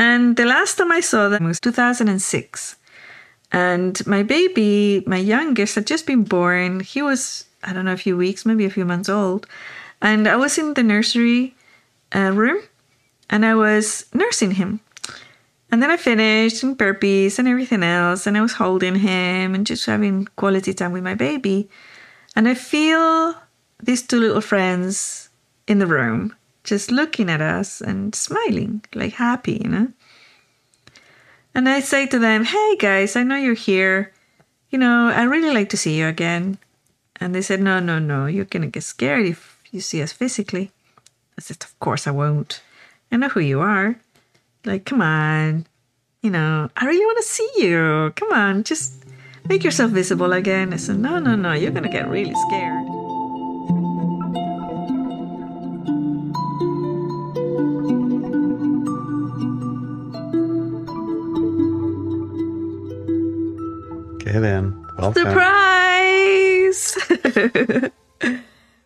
And 0.00 0.36
the 0.36 0.46
last 0.46 0.78
time 0.78 0.90
I 0.90 1.00
saw 1.00 1.28
them 1.28 1.44
was 1.44 1.60
2006. 1.60 2.76
And 3.52 4.06
my 4.06 4.22
baby, 4.22 5.04
my 5.06 5.18
youngest, 5.18 5.74
had 5.74 5.86
just 5.86 6.06
been 6.06 6.24
born. 6.24 6.80
He 6.80 7.02
was, 7.02 7.44
I 7.62 7.74
don't 7.74 7.84
know, 7.84 7.92
a 7.92 7.98
few 7.98 8.16
weeks, 8.16 8.46
maybe 8.46 8.64
a 8.64 8.70
few 8.70 8.86
months 8.86 9.10
old. 9.10 9.46
And 10.00 10.26
I 10.26 10.36
was 10.36 10.56
in 10.56 10.72
the 10.72 10.82
nursery 10.82 11.54
uh, 12.16 12.32
room 12.32 12.62
and 13.28 13.44
I 13.44 13.54
was 13.54 14.06
nursing 14.14 14.52
him. 14.52 14.80
And 15.70 15.82
then 15.82 15.90
I 15.90 15.98
finished 15.98 16.62
and 16.62 16.78
burpees 16.78 17.38
and 17.38 17.46
everything 17.46 17.82
else. 17.82 18.26
And 18.26 18.38
I 18.38 18.40
was 18.40 18.54
holding 18.54 18.94
him 18.94 19.54
and 19.54 19.66
just 19.66 19.84
having 19.84 20.28
quality 20.36 20.72
time 20.72 20.92
with 20.92 21.04
my 21.04 21.14
baby. 21.14 21.68
And 22.34 22.48
I 22.48 22.54
feel 22.54 23.34
these 23.82 24.00
two 24.00 24.18
little 24.18 24.40
friends 24.40 25.28
in 25.66 25.78
the 25.78 25.86
room 25.86 26.34
just 26.70 26.92
looking 26.92 27.28
at 27.28 27.42
us 27.42 27.80
and 27.80 28.14
smiling, 28.14 28.80
like 28.94 29.14
happy, 29.14 29.60
you 29.60 29.68
know? 29.68 29.88
And 31.52 31.68
I 31.68 31.80
say 31.80 32.06
to 32.06 32.18
them, 32.18 32.44
Hey 32.44 32.76
guys, 32.76 33.16
I 33.16 33.24
know 33.24 33.34
you're 33.34 33.54
here. 33.54 34.12
You 34.70 34.78
know, 34.78 35.08
I 35.08 35.24
really 35.24 35.52
like 35.52 35.68
to 35.70 35.76
see 35.76 35.98
you 35.98 36.06
again. 36.06 36.58
And 37.16 37.34
they 37.34 37.42
said, 37.42 37.60
No, 37.60 37.80
no, 37.80 37.98
no, 37.98 38.26
you're 38.26 38.44
going 38.44 38.62
to 38.62 38.68
get 38.68 38.84
scared 38.84 39.26
if 39.26 39.58
you 39.72 39.80
see 39.80 40.00
us 40.00 40.12
physically. 40.12 40.70
I 41.36 41.42
said, 41.42 41.56
Of 41.60 41.76
course 41.80 42.06
I 42.06 42.12
won't. 42.12 42.62
I 43.10 43.16
know 43.16 43.28
who 43.28 43.40
you 43.40 43.60
are. 43.60 43.96
Like, 44.64 44.84
come 44.84 45.02
on. 45.02 45.66
You 46.22 46.30
know, 46.30 46.70
I 46.76 46.86
really 46.86 47.04
want 47.04 47.18
to 47.18 47.24
see 47.24 47.50
you. 47.56 48.12
Come 48.14 48.32
on, 48.32 48.62
just 48.62 48.92
make 49.48 49.64
yourself 49.64 49.90
visible 49.90 50.32
again. 50.32 50.72
I 50.72 50.76
said, 50.76 51.00
No, 51.00 51.18
no, 51.18 51.34
no, 51.34 51.52
you're 51.52 51.72
going 51.72 51.82
to 51.90 51.98
get 51.98 52.08
really 52.08 52.36
scared. 52.46 52.99
Okay, 64.30 64.38
then. 64.38 64.86
Welcome. 64.96 65.24
Surprise! 65.24 66.96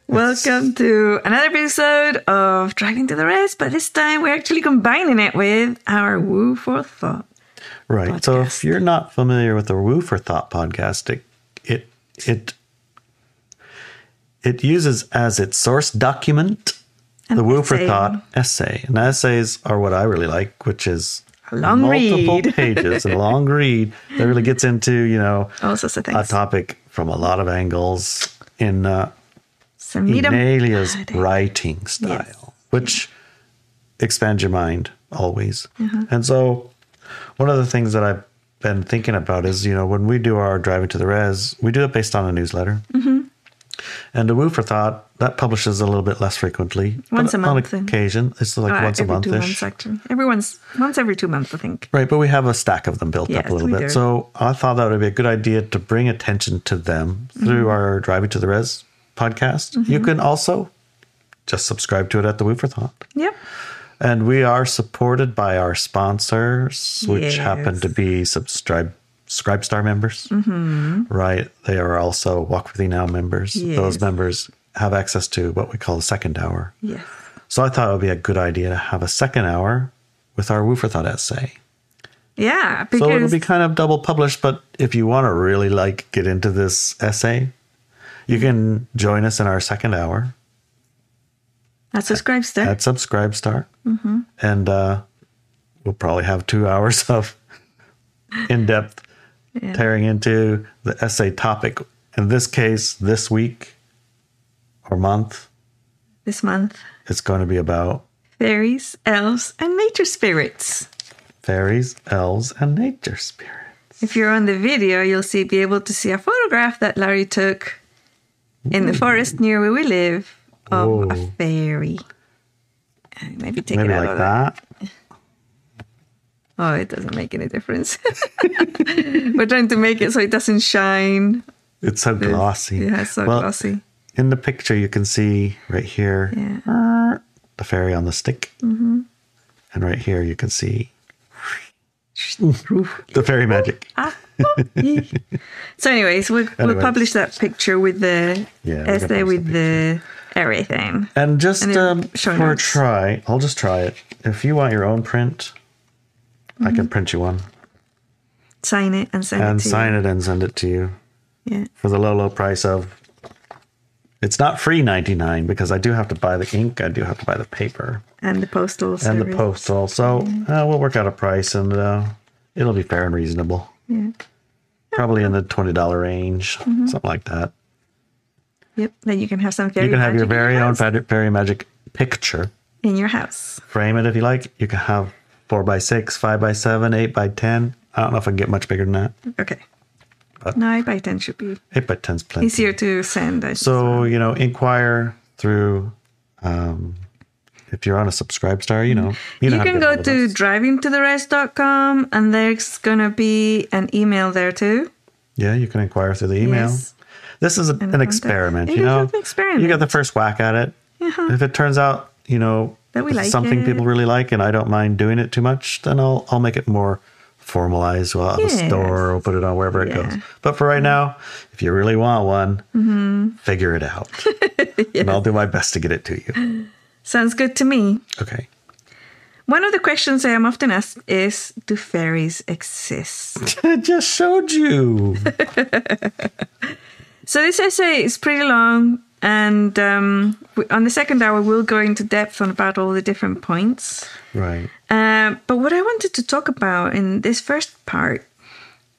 Welcome 0.08 0.74
to 0.76 1.20
another 1.22 1.48
episode 1.48 2.16
of 2.26 2.74
Driving 2.74 3.06
to 3.08 3.14
the 3.14 3.26
Rest, 3.26 3.58
but 3.58 3.70
this 3.70 3.90
time 3.90 4.22
we're 4.22 4.34
actually 4.34 4.62
combining 4.62 5.18
it 5.18 5.34
with 5.34 5.78
our 5.86 6.18
Woo 6.18 6.56
for 6.56 6.82
Thought. 6.82 7.26
Right. 7.88 8.24
So 8.24 8.40
if 8.40 8.64
you're 8.64 8.80
not 8.80 9.12
familiar 9.12 9.54
with 9.54 9.66
the 9.66 9.76
Woo 9.76 10.00
for 10.00 10.16
Thought 10.16 10.50
podcast, 10.50 11.10
it 11.10 11.22
it 11.62 11.88
it, 12.26 12.54
it 14.42 14.64
uses 14.64 15.02
as 15.12 15.38
its 15.38 15.58
source 15.58 15.90
document 15.90 16.72
An 17.28 17.36
the 17.36 17.44
Woo 17.44 17.62
for. 17.62 17.76
Thought 17.76 18.24
essay. 18.32 18.86
And 18.88 18.96
essays 18.96 19.58
are 19.66 19.78
what 19.78 19.92
I 19.92 20.04
really 20.04 20.26
like, 20.26 20.64
which 20.64 20.86
is 20.86 21.20
long 21.54 21.80
multiple 21.82 22.40
read. 22.42 22.54
pages, 22.54 23.04
a 23.04 23.16
long 23.16 23.44
read 23.60 23.92
that 24.18 24.26
really 24.26 24.42
gets 24.42 24.64
into, 24.64 24.92
you 24.92 25.18
know, 25.18 25.48
All 25.62 25.76
sorts 25.76 25.96
of 25.96 26.06
a 26.08 26.24
topic 26.24 26.78
from 26.88 27.08
a 27.08 27.16
lot 27.16 27.40
of 27.40 27.48
angles 27.48 28.28
in 28.58 28.86
uh, 28.86 29.10
So 29.78 30.00
meet 30.00 30.24
'em. 30.24 30.34
Inelia's 30.34 30.94
Friday. 30.94 31.18
writing 31.18 31.86
style, 31.86 32.54
which 32.70 33.08
expands 34.00 34.42
your 34.42 34.50
mind 34.50 34.90
always. 35.12 35.66
Mm-hmm. 35.78 36.02
And 36.10 36.24
so, 36.26 36.70
one 37.36 37.48
of 37.50 37.56
the 37.56 37.66
things 37.66 37.92
that 37.92 38.02
I've 38.02 38.24
been 38.60 38.82
thinking 38.82 39.14
about 39.14 39.44
is, 39.46 39.64
you 39.66 39.74
know, 39.74 39.86
when 39.86 40.06
we 40.06 40.18
do 40.18 40.36
our 40.36 40.58
driving 40.58 40.88
to 40.88 40.98
the 40.98 41.06
res, 41.06 41.54
we 41.60 41.70
do 41.70 41.84
it 41.84 41.92
based 41.92 42.14
on 42.16 42.24
a 42.28 42.32
newsletter. 42.32 42.80
Mm-hmm. 42.92 43.13
And 44.16 44.28
the 44.28 44.34
Woo 44.36 44.48
for 44.48 44.62
Thought 44.62 45.04
that 45.18 45.36
publishes 45.38 45.80
a 45.80 45.86
little 45.86 46.02
bit 46.02 46.20
less 46.20 46.36
frequently, 46.36 47.00
Once 47.10 47.34
a 47.34 47.38
month. 47.38 47.74
On 47.74 47.82
occasion, 47.82 48.32
it's 48.40 48.56
like 48.56 48.72
Uh, 48.72 48.80
once 48.84 49.00
a 49.00 49.02
every 49.02 49.12
month 49.14 49.24
two 49.24 49.32
months, 49.32 49.62
actually. 49.62 49.98
Every 50.08 50.24
once, 50.24 50.58
once 50.78 50.98
every 50.98 51.16
two 51.16 51.26
months, 51.28 51.52
I 51.52 51.58
think. 51.58 51.88
Right, 51.92 52.08
but 52.08 52.18
we 52.18 52.28
have 52.28 52.46
a 52.46 52.54
stack 52.54 52.86
of 52.86 53.00
them 53.00 53.10
built 53.10 53.30
up 53.34 53.48
a 53.48 53.52
little 53.52 53.68
bit. 53.68 53.80
do. 53.80 53.88
So 53.88 54.28
I 54.36 54.52
thought 54.52 54.74
that 54.74 54.88
would 54.88 55.00
be 55.00 55.06
a 55.08 55.10
good 55.10 55.26
idea 55.26 55.62
to 55.62 55.78
bring 55.80 56.08
attention 56.08 56.60
to 56.62 56.76
them 56.76 57.28
through 57.36 57.62
Mm-hmm. 57.64 57.68
our 57.68 58.00
Driving 58.00 58.30
to 58.30 58.38
the 58.38 58.46
Res 58.46 58.84
podcast. 59.16 59.88
You 59.88 59.98
can 60.00 60.20
also 60.20 60.70
just 61.46 61.66
subscribe 61.66 62.08
to 62.10 62.18
it 62.20 62.24
at 62.24 62.38
the 62.38 62.44
Woo 62.44 62.54
for 62.54 62.68
Thought. 62.68 62.94
Yep. 63.14 63.34
And 64.00 64.26
we 64.26 64.42
are 64.42 64.64
supported 64.66 65.34
by 65.34 65.56
our 65.56 65.74
sponsors, 65.74 67.04
which 67.08 67.38
happen 67.38 67.80
to 67.80 67.88
be 67.88 68.24
subscribe 68.24 68.92
Scribestar 69.26 69.82
members. 69.82 70.26
Mm-hmm. 70.28 71.04
Right. 71.08 71.48
They 71.66 71.78
are 71.78 71.96
also 71.98 72.40
Walk 72.40 72.68
With 72.68 72.78
Me 72.78 72.88
Now 72.88 73.06
members. 73.06 73.56
Yes. 73.56 73.76
Those 73.76 74.00
members 74.00 74.50
have 74.76 74.92
access 74.92 75.26
to 75.28 75.52
what 75.52 75.72
we 75.72 75.78
call 75.78 75.96
the 75.96 76.02
second 76.02 76.38
hour. 76.38 76.74
Yes. 76.82 77.04
So 77.48 77.62
I 77.62 77.68
thought 77.68 77.88
it 77.88 77.92
would 77.92 78.00
be 78.00 78.08
a 78.08 78.16
good 78.16 78.36
idea 78.38 78.68
to 78.70 78.76
have 78.76 79.02
a 79.02 79.08
second 79.08 79.44
hour 79.46 79.92
with 80.36 80.50
our 80.50 80.64
Woo 80.64 80.76
for 80.76 80.88
Thought 80.88 81.06
essay. 81.06 81.54
Yeah, 82.36 82.84
So 82.90 83.08
it'll 83.10 83.30
be 83.30 83.38
kind 83.38 83.62
of 83.62 83.76
double 83.76 84.00
published, 84.00 84.42
but 84.42 84.60
if 84.78 84.92
you 84.96 85.06
want 85.06 85.24
to 85.26 85.32
really 85.32 85.68
like 85.68 86.10
get 86.10 86.26
into 86.26 86.50
this 86.50 87.00
essay, 87.00 87.50
you 88.26 88.40
can 88.40 88.88
join 88.96 89.24
us 89.24 89.38
in 89.38 89.46
our 89.46 89.60
second 89.60 89.94
hour 89.94 90.34
at 91.92 92.02
Subscribestar. 92.02 92.66
at 92.66 92.78
Subscribestar, 92.78 93.66
Mm-hmm. 93.86 94.20
and 94.42 94.68
uh, 94.68 95.02
we'll 95.84 95.94
probably 95.94 96.24
have 96.24 96.44
two 96.46 96.66
hours 96.66 97.08
of 97.10 97.36
in-depth 98.50 99.02
Yeah. 99.54 99.72
tearing 99.72 100.04
into 100.04 100.66
the 100.82 100.96
essay 101.04 101.30
topic. 101.30 101.78
In 102.18 102.28
this 102.28 102.46
case, 102.46 102.94
this 102.94 103.30
week 103.30 103.74
or 104.90 104.96
month, 104.96 105.48
this 106.24 106.42
month. 106.42 106.76
it's 107.06 107.20
going 107.20 107.40
to 107.40 107.46
be 107.46 107.56
about 107.56 108.04
Fairies, 108.38 108.96
elves, 109.06 109.54
and 109.60 109.76
nature 109.76 110.04
spirits. 110.04 110.88
fairies, 111.42 111.94
elves, 112.08 112.52
and 112.60 112.74
nature 112.74 113.16
spirits. 113.16 114.02
If 114.02 114.16
you're 114.16 114.30
on 114.30 114.46
the 114.46 114.58
video, 114.58 115.02
you'll 115.02 115.22
see 115.22 115.44
be 115.44 115.58
able 115.62 115.80
to 115.82 115.92
see 115.94 116.10
a 116.10 116.18
photograph 116.18 116.80
that 116.80 116.96
Larry 116.96 117.24
took 117.26 117.78
in 118.70 118.86
the 118.86 118.94
forest 118.94 119.38
near 119.40 119.60
where 119.60 119.72
we 119.72 119.84
live 119.84 120.36
of 120.72 121.10
a 121.12 121.16
fairy. 121.38 121.98
Uh, 123.20 123.26
maybe 123.36 123.62
take 123.62 123.78
Maybe 123.78 123.92
it 123.92 123.96
out 123.96 124.00
like 124.02 124.10
of 124.10 124.18
that. 124.18 124.64
Oh, 126.58 126.72
it 126.74 126.88
doesn't 126.88 127.14
make 127.16 127.34
any 127.34 127.48
difference. 127.48 127.98
We're 129.34 129.46
trying 129.46 129.68
to 129.68 129.76
make 129.76 130.00
it 130.00 130.12
so 130.12 130.20
it 130.20 130.30
doesn't 130.30 130.60
shine. 130.60 131.42
It's 131.82 132.02
so 132.02 132.14
glossy. 132.14 132.78
Yeah, 132.78 133.02
it's 133.02 133.10
so 133.12 133.24
Well, 133.26 133.40
glossy. 133.40 133.80
In 134.14 134.30
the 134.30 134.36
picture, 134.36 134.74
you 134.76 134.88
can 134.88 135.04
see 135.04 135.56
right 135.68 135.84
here 135.84 136.32
Yeah. 136.36 137.18
the 137.56 137.64
fairy 137.64 137.92
on 137.92 138.04
the 138.04 138.12
stick. 138.12 138.52
Mm-hmm. 138.62 139.00
And 139.74 139.84
right 139.84 139.98
here, 139.98 140.22
you 140.22 140.36
can 140.36 140.48
see 140.48 140.90
the 142.38 143.22
fairy 143.26 143.46
magic. 143.46 143.88
Ah, 143.96 144.16
oh, 144.42 145.02
so, 145.78 145.90
anyways, 145.92 146.28
we'll, 146.28 146.48
we'll 146.58 146.80
publish 146.80 147.12
that 147.12 147.38
picture 147.38 147.78
with 147.78 148.00
the 148.00 148.44
Yeah, 148.64 148.82
essay 148.88 149.22
with 149.22 149.46
the 149.46 150.00
the 150.32 150.40
everything. 150.40 151.08
And 151.14 151.40
just 151.40 151.62
And 151.62 151.76
um, 151.76 152.02
for 152.02 152.50
a 152.50 152.56
try, 152.56 153.22
I'll 153.28 153.38
just 153.38 153.56
try 153.56 153.82
it. 153.82 153.94
If 154.24 154.44
you 154.44 154.56
want 154.56 154.72
your 154.72 154.84
own 154.84 155.04
print, 155.04 155.52
I 156.60 156.64
Mm-hmm. 156.64 156.76
can 156.76 156.88
print 156.88 157.12
you 157.12 157.20
one 157.20 157.40
Sign 158.62 158.94
it 158.94 159.08
and 159.12 159.24
send 159.26 159.42
and 159.42 159.60
it 159.60 159.62
to 159.62 159.68
sign 159.68 159.92
you. 159.92 159.98
it 160.00 160.06
and 160.06 160.22
send 160.22 160.42
it 160.42 160.56
to 160.56 160.68
you 160.68 160.90
Yeah. 161.44 161.64
for 161.74 161.88
the 161.90 161.98
low, 161.98 162.14
low 162.16 162.30
price 162.30 162.64
of. 162.64 162.86
It's 164.22 164.38
not 164.38 164.58
free 164.58 164.80
ninety 164.80 165.14
nine 165.14 165.46
because 165.46 165.70
I 165.70 165.76
do 165.78 165.92
have 165.92 166.08
to 166.08 166.14
buy 166.14 166.38
the 166.38 166.48
ink. 166.56 166.80
I 166.80 166.88
do 166.88 167.02
have 167.02 167.18
to 167.18 167.26
buy 167.26 167.36
the 167.36 167.44
paper 167.44 168.02
And 168.22 168.42
the 168.42 168.46
postal 168.46 168.96
and 169.06 169.20
the 169.20 169.36
postal. 169.36 169.86
So 169.86 170.20
uh, 170.48 170.64
we'll 170.66 170.78
work 170.80 170.96
out 170.96 171.06
a 171.06 171.12
price 171.12 171.54
and 171.54 171.72
uh, 171.74 172.04
it'll 172.54 172.72
be 172.72 172.82
fair 172.82 173.04
and 173.04 173.14
reasonable. 173.14 173.68
Yeah. 173.86 174.12
Probably 174.92 175.24
in 175.24 175.32
the 175.32 175.42
twenty 175.42 175.72
dollar 175.74 176.00
range, 176.00 176.56
Mm-hmm. 176.60 176.86
something 176.86 177.08
like 177.08 177.24
that. 177.24 177.52
Yep. 178.76 178.92
Then 179.02 179.18
you 179.20 179.28
can 179.28 179.40
have 179.40 179.52
some 179.52 179.68
fairy 179.70 179.86
you 179.86 179.92
can 179.92 180.00
have 180.00 180.14
your 180.14 180.24
very 180.26 180.56
own 180.56 180.74
fairy 180.74 181.02
fairy 181.02 181.28
magic 181.30 181.66
picture. 181.92 182.50
in 182.82 182.96
your 182.96 183.08
house. 183.08 183.60
Frame 183.66 183.98
it 183.98 184.06
if 184.06 184.16
you 184.16 184.22
like. 184.22 184.52
You 184.58 184.66
can 184.66 184.78
have 184.78 185.12
four 185.48 185.62
by 185.62 185.78
six, 185.78 186.16
five 186.16 186.40
by 186.40 186.52
seven, 186.52 186.94
eight 186.94 187.12
by 187.14 187.28
ten. 187.28 187.74
I 187.94 188.02
don't 188.02 188.12
know 188.12 188.18
if 188.18 188.24
I 188.26 188.30
can 188.30 188.36
get 188.36 188.48
much 188.48 188.66
bigger 188.68 188.84
than 188.84 188.92
that. 188.92 189.12
Okay. 189.38 189.58
But- 190.42 190.56
no, 190.58 190.70
8 190.72 190.84
by 190.84 190.98
10 190.98 191.20
should 191.20 191.38
be 191.38 191.56
Eight 191.74 191.86
by 191.86 191.94
ten's 191.94 192.22
plenty. 192.22 192.46
easier 192.46 192.72
to 192.74 193.02
send. 193.02 193.44
I 193.46 193.54
So 193.54 194.02
you 194.04 194.18
know, 194.18 194.34
inquire 194.34 195.16
through. 195.38 195.90
Um, 196.42 196.96
if 197.72 197.86
you're 197.86 197.98
on 197.98 198.06
a 198.08 198.12
subscribe 198.12 198.62
star, 198.62 198.84
you 198.84 198.94
know 198.94 199.14
you, 199.40 199.50
how 199.50 199.64
can 199.64 199.80
go 199.80 199.96
to 199.96 200.24
us. 200.26 200.32
drivingtotherest.com 200.34 202.08
and 202.12 202.34
there's 202.34 202.78
going 202.78 202.98
to 202.98 203.10
be 203.10 203.66
an 203.72 203.88
email 203.94 204.30
there 204.32 204.52
too. 204.52 204.90
Yeah, 205.36 205.54
you 205.54 205.66
can 205.66 205.80
inquire 205.80 206.14
through 206.14 206.28
the 206.28 206.36
email. 206.36 206.68
Yes. 206.70 206.94
This 207.40 207.58
is 207.58 207.68
a, 207.70 207.74
an 207.74 208.00
experiment. 208.00 208.70
You 208.70 208.82
know, 208.84 209.00
an 209.02 209.10
experiment. 209.14 209.62
you 209.62 209.68
got 209.68 209.80
the 209.80 209.88
first 209.88 210.14
whack 210.14 210.40
at 210.40 210.54
it. 210.54 210.72
Uh-huh. 211.00 211.28
If 211.32 211.42
it 211.42 211.52
turns 211.54 211.76
out, 211.78 212.12
you 212.26 212.38
know, 212.38 212.76
That 212.94 213.04
we 213.04 213.12
like 213.12 213.26
something 213.30 213.60
it. 213.60 213.66
people 213.66 213.84
really 213.84 214.04
like, 214.06 214.32
and 214.32 214.42
I 214.42 214.50
don't 214.50 214.68
mind 214.70 214.96
doing 214.98 215.18
it 215.18 215.30
too 215.32 215.42
much, 215.42 215.82
then 215.82 216.00
I'll 216.00 216.24
I'll 216.30 216.40
make 216.40 216.56
it 216.56 216.66
more 216.66 217.00
formalized. 217.38 218.14
Well, 218.14 218.36
Yes. 218.40 218.66
store 218.66 219.10
or 219.12 219.20
put 219.20 219.34
it 219.34 219.44
on 219.44 219.56
wherever 219.56 219.82
it 219.82 219.92
goes. 219.94 220.14
But 220.42 220.56
for 220.56 220.66
right 220.66 220.82
now, 220.82 221.16
if 221.52 221.60
you 221.62 221.72
really 221.72 221.96
want 221.96 222.24
one, 222.24 222.62
Mm-hmm. 222.74 223.28
figure 223.42 223.74
it 223.76 223.82
out, 223.82 224.08
and 224.94 225.10
I'll 225.10 225.20
do 225.20 225.32
my 225.32 225.46
best 225.46 225.72
to 225.74 225.80
get 225.80 225.92
it 225.92 226.04
to 226.06 226.14
you. 226.16 226.66
Sounds 227.02 227.34
good 227.34 227.54
to 227.56 227.64
me. 227.64 228.00
Okay. 228.22 228.48
One 229.46 229.62
of 229.62 229.72
the 229.72 229.78
questions 229.78 230.24
I 230.24 230.30
am 230.30 230.46
often 230.46 230.70
asked 230.70 230.98
is 231.06 231.52
Do 231.66 231.76
fairies 231.76 232.42
exist? 232.48 233.58
I 233.64 233.76
just 233.76 234.08
showed 234.08 234.50
you. 234.52 235.16
So 237.26 237.40
this 237.40 237.58
essay 237.58 238.04
is 238.04 238.18
pretty 238.18 238.44
long, 238.44 238.98
and 239.24 239.78
um, 239.78 240.36
on 240.70 240.84
the 240.84 240.90
second 240.90 241.22
hour, 241.22 241.40
we'll 241.40 241.62
go 241.62 241.80
into 241.80 242.04
depth 242.04 242.42
on 242.42 242.50
about 242.50 242.76
all 242.76 242.92
the 242.92 243.00
different 243.00 243.40
points. 243.40 244.06
right. 244.34 244.68
Uh, 244.90 245.36
but 245.46 245.56
what 245.56 245.72
I 245.72 245.80
wanted 245.80 246.12
to 246.12 246.22
talk 246.22 246.48
about 246.48 246.94
in 246.94 247.22
this 247.22 247.40
first 247.40 247.86
part 247.86 248.26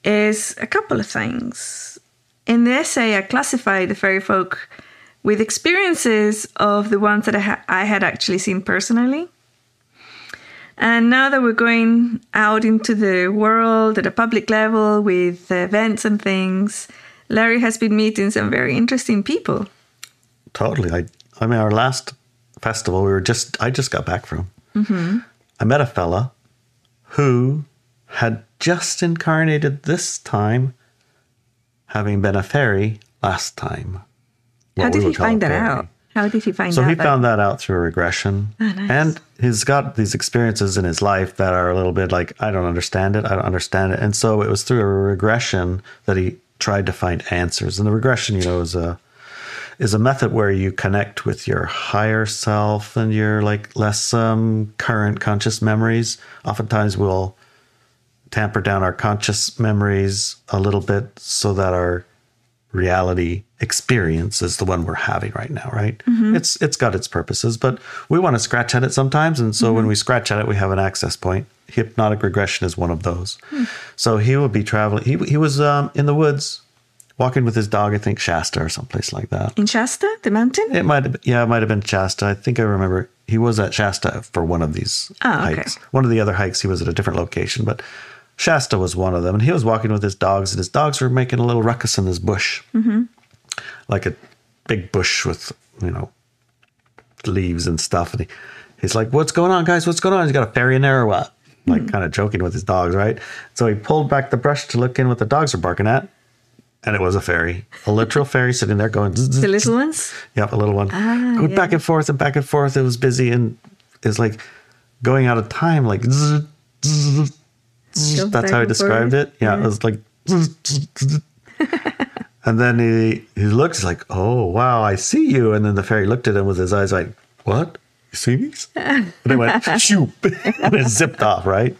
is 0.02 0.56
a 0.60 0.66
couple 0.66 0.98
of 0.98 1.06
things. 1.06 1.96
In 2.44 2.64
the 2.64 2.72
essay, 2.72 3.16
I 3.16 3.22
classify 3.22 3.86
the 3.86 3.94
fairy 3.94 4.20
folk 4.20 4.68
with 5.22 5.40
experiences 5.40 6.48
of 6.56 6.90
the 6.90 6.98
ones 6.98 7.26
that 7.26 7.36
I, 7.36 7.40
ha- 7.40 7.64
I 7.68 7.84
had 7.84 8.02
actually 8.02 8.38
seen 8.38 8.62
personally. 8.62 9.28
And 10.76 11.08
now 11.08 11.30
that 11.30 11.40
we're 11.40 11.52
going 11.52 12.20
out 12.34 12.64
into 12.64 12.96
the 12.96 13.28
world 13.28 13.96
at 13.96 14.06
a 14.06 14.10
public 14.10 14.50
level 14.50 15.02
with 15.02 15.52
events 15.52 16.04
and 16.04 16.20
things, 16.20 16.88
Larry 17.28 17.60
has 17.60 17.78
been 17.78 17.94
meeting 17.94 18.32
some 18.32 18.50
very 18.50 18.76
interesting 18.76 19.22
people. 19.22 19.68
Totally. 20.56 20.90
I 20.90 21.04
I 21.40 21.46
mean, 21.46 21.58
our 21.60 21.70
last 21.70 22.14
festival, 22.60 23.02
we 23.02 23.10
were 23.10 23.20
just 23.20 23.60
I 23.62 23.70
just 23.70 23.90
got 23.90 24.04
back 24.06 24.26
from. 24.26 24.50
Mm-hmm. 24.74 25.18
I 25.60 25.64
met 25.64 25.80
a 25.80 25.86
fella 25.86 26.32
who 27.16 27.64
had 28.06 28.42
just 28.58 29.02
incarnated 29.02 29.82
this 29.84 30.18
time, 30.18 30.74
having 31.86 32.20
been 32.22 32.36
a 32.36 32.42
fairy 32.42 33.00
last 33.22 33.56
time. 33.56 34.00
How 34.76 34.88
did 34.90 35.00
he 35.02 35.08
would 35.08 35.16
call 35.16 35.26
a 35.26 35.28
find 35.30 35.42
that 35.42 35.52
out? 35.52 35.88
How 36.14 36.28
did 36.28 36.42
he 36.42 36.52
find 36.52 36.72
So 36.72 36.80
out? 36.80 36.84
So 36.84 36.88
he 36.88 36.94
that- 36.94 37.02
found 37.02 37.24
that 37.24 37.38
out 37.38 37.60
through 37.60 37.76
a 37.76 37.80
regression. 37.80 38.54
Oh, 38.60 38.64
nice. 38.72 38.90
And 38.90 39.20
he's 39.40 39.64
got 39.64 39.96
these 39.96 40.14
experiences 40.14 40.78
in 40.78 40.84
his 40.86 41.02
life 41.02 41.36
that 41.36 41.52
are 41.52 41.70
a 41.70 41.74
little 41.74 41.92
bit 41.92 42.10
like, 42.12 42.32
I 42.40 42.50
don't 42.50 42.64
understand 42.64 43.16
it. 43.16 43.24
I 43.26 43.30
don't 43.30 43.44
understand 43.44 43.92
it. 43.92 44.00
And 44.00 44.16
so 44.16 44.40
it 44.42 44.48
was 44.48 44.62
through 44.62 44.80
a 44.80 44.84
regression 44.86 45.82
that 46.06 46.16
he 46.16 46.36
tried 46.58 46.86
to 46.86 46.92
find 46.92 47.22
answers. 47.30 47.78
And 47.78 47.86
the 47.86 47.90
regression, 47.92 48.36
you 48.36 48.44
know, 48.44 48.60
is 48.62 48.74
a 48.74 48.98
is 49.78 49.94
a 49.94 49.98
method 49.98 50.32
where 50.32 50.50
you 50.50 50.72
connect 50.72 51.24
with 51.24 51.46
your 51.46 51.64
higher 51.64 52.26
self 52.26 52.96
and 52.96 53.12
your 53.12 53.42
like 53.42 53.74
less 53.76 54.14
um, 54.14 54.72
current 54.78 55.20
conscious 55.20 55.60
memories. 55.60 56.18
Oftentimes 56.44 56.96
we'll 56.96 57.36
tamper 58.30 58.60
down 58.60 58.82
our 58.82 58.92
conscious 58.92 59.58
memories 59.58 60.36
a 60.48 60.58
little 60.58 60.80
bit 60.80 61.18
so 61.18 61.52
that 61.54 61.72
our 61.72 62.04
reality 62.72 63.44
experience 63.60 64.42
is 64.42 64.58
the 64.58 64.64
one 64.64 64.84
we're 64.84 64.94
having 64.94 65.32
right 65.34 65.50
now, 65.50 65.68
right? 65.72 66.02
It's 66.36 66.60
it's 66.60 66.76
got 66.76 66.94
its 66.94 67.08
purposes, 67.08 67.56
but 67.56 67.78
we 68.08 68.18
want 68.18 68.34
to 68.36 68.40
scratch 68.40 68.74
at 68.74 68.84
it 68.84 68.92
sometimes, 68.92 69.40
and 69.40 69.54
so 69.56 69.72
when 69.72 69.86
we 69.86 69.94
scratch 69.94 70.30
at 70.30 70.38
it, 70.40 70.46
we 70.48 70.56
have 70.56 70.70
an 70.70 70.78
access 70.78 71.16
point. 71.16 71.46
Hypnotic 71.68 72.22
regression 72.22 72.66
is 72.66 72.76
one 72.76 72.90
of 72.90 73.02
those. 73.02 73.38
So 73.96 74.18
he 74.18 74.36
would 74.36 74.52
be 74.52 74.62
traveling. 74.64 75.04
He 75.04 75.16
he 75.16 75.36
was 75.36 75.60
um, 75.60 75.90
in 75.94 76.06
the 76.06 76.14
woods, 76.14 76.60
walking 77.18 77.44
with 77.44 77.54
his 77.54 77.68
dog. 77.68 77.94
I 77.94 77.98
think 77.98 78.18
Shasta 78.18 78.60
or 78.60 78.68
someplace 78.68 79.12
like 79.12 79.30
that. 79.30 79.58
In 79.58 79.66
Shasta, 79.66 80.08
the 80.22 80.30
mountain? 80.30 80.74
It 80.74 80.84
might 80.84 81.04
have, 81.04 81.16
yeah, 81.22 81.42
it 81.42 81.46
might 81.46 81.62
have 81.62 81.68
been 81.68 81.80
Shasta. 81.80 82.26
I 82.26 82.34
think 82.34 82.58
I 82.58 82.62
remember 82.62 83.08
he 83.26 83.38
was 83.38 83.58
at 83.58 83.74
Shasta 83.74 84.22
for 84.22 84.44
one 84.44 84.62
of 84.62 84.72
these 84.74 85.10
Oh, 85.24 85.32
okay. 85.32 85.56
hikes. 85.56 85.76
One 85.92 86.04
of 86.04 86.10
the 86.10 86.20
other 86.20 86.34
hikes, 86.34 86.60
he 86.60 86.68
was 86.68 86.82
at 86.82 86.88
a 86.88 86.92
different 86.92 87.18
location, 87.18 87.64
but 87.64 87.82
Shasta 88.36 88.78
was 88.78 88.94
one 88.94 89.14
of 89.14 89.22
them. 89.22 89.34
And 89.36 89.42
he 89.42 89.52
was 89.52 89.64
walking 89.64 89.92
with 89.92 90.02
his 90.02 90.14
dogs, 90.14 90.52
and 90.52 90.58
his 90.58 90.68
dogs 90.68 91.00
were 91.00 91.08
making 91.08 91.38
a 91.38 91.44
little 91.44 91.62
ruckus 91.62 91.96
in 91.98 92.04
this 92.04 92.18
bush, 92.18 92.62
mm-hmm. 92.74 93.04
like 93.88 94.04
a 94.06 94.14
big 94.68 94.92
bush 94.92 95.24
with 95.24 95.52
you 95.80 95.90
know 95.90 96.10
leaves 97.26 97.66
and 97.66 97.80
stuff. 97.80 98.12
And 98.12 98.20
he, 98.22 98.28
he's 98.80 98.94
like, 98.94 99.12
"What's 99.12 99.32
going 99.32 99.50
on, 99.52 99.64
guys? 99.64 99.86
What's 99.86 100.00
going 100.00 100.14
on? 100.14 100.24
He's 100.24 100.32
got 100.32 100.48
a 100.48 100.52
fairy 100.52 100.76
in 100.76 100.82
there 100.82 101.00
or 101.00 101.06
what?" 101.06 101.32
Like 101.68 101.90
kind 101.90 102.04
of 102.04 102.12
joking 102.12 102.44
with 102.44 102.52
his 102.52 102.62
dogs, 102.62 102.94
right? 102.94 103.18
So 103.54 103.66
he 103.66 103.74
pulled 103.74 104.08
back 104.08 104.30
the 104.30 104.36
brush 104.36 104.68
to 104.68 104.78
look 104.78 105.00
in 105.00 105.08
what 105.08 105.18
the 105.18 105.26
dogs 105.26 105.52
were 105.52 105.58
barking 105.60 105.88
at. 105.88 106.06
And 106.86 106.94
it 106.94 107.02
was 107.02 107.16
a 107.16 107.20
fairy, 107.20 107.66
a 107.86 107.90
literal 107.92 108.24
fairy 108.24 108.52
sitting 108.54 108.76
there 108.78 108.88
going, 108.88 109.14
zzz, 109.16 109.32
zzz, 109.32 109.40
The 109.42 109.48
little 109.48 109.74
ones? 109.74 110.14
Yep, 110.36 110.52
a 110.52 110.56
little 110.56 110.74
one. 110.74 110.88
Ah, 110.92 111.34
Going 111.36 111.50
yeah. 111.50 111.56
back 111.56 111.72
and 111.72 111.82
forth 111.82 112.08
and 112.08 112.16
back 112.16 112.36
and 112.36 112.48
forth. 112.48 112.76
It 112.76 112.82
was 112.82 112.96
busy 112.96 113.30
and 113.32 113.58
it's 114.04 114.20
like 114.20 114.40
going 115.02 115.26
out 115.26 115.36
of 115.36 115.48
time. 115.48 115.84
Like 115.84 116.04
zzz. 116.04 116.44
That's 118.30 118.52
how 118.52 118.60
and 118.60 118.68
described 118.68 119.14
it. 119.14 119.34
Yeah, 119.40 119.56
Yeah. 119.56 119.62
it 119.62 119.66
was 119.66 119.82
like. 119.82 119.98
and 122.44 122.60
then 122.60 122.78
he 122.78 123.24
he 123.34 123.46
looks 123.46 123.82
like, 123.84 124.04
oh 124.10 124.44
wow, 124.46 124.82
I 124.82 124.96
see 124.96 125.28
you. 125.30 125.52
And 125.52 125.64
then 125.64 125.74
the 125.74 125.82
fairy 125.82 126.06
looked 126.06 126.28
at 126.28 126.36
him 126.36 126.46
with 126.46 126.58
his 126.58 126.72
eyes 126.72 126.92
like, 126.92 127.08
what? 127.44 127.78
You 128.12 128.16
see 128.16 128.36
me? 128.36 128.52
And 128.76 129.12
it 129.24 129.36
went 129.36 129.64
shoop, 129.80 130.10
and 130.24 130.74
it 130.74 130.88
zipped 130.88 131.22
off. 131.22 131.46
Right. 131.46 131.76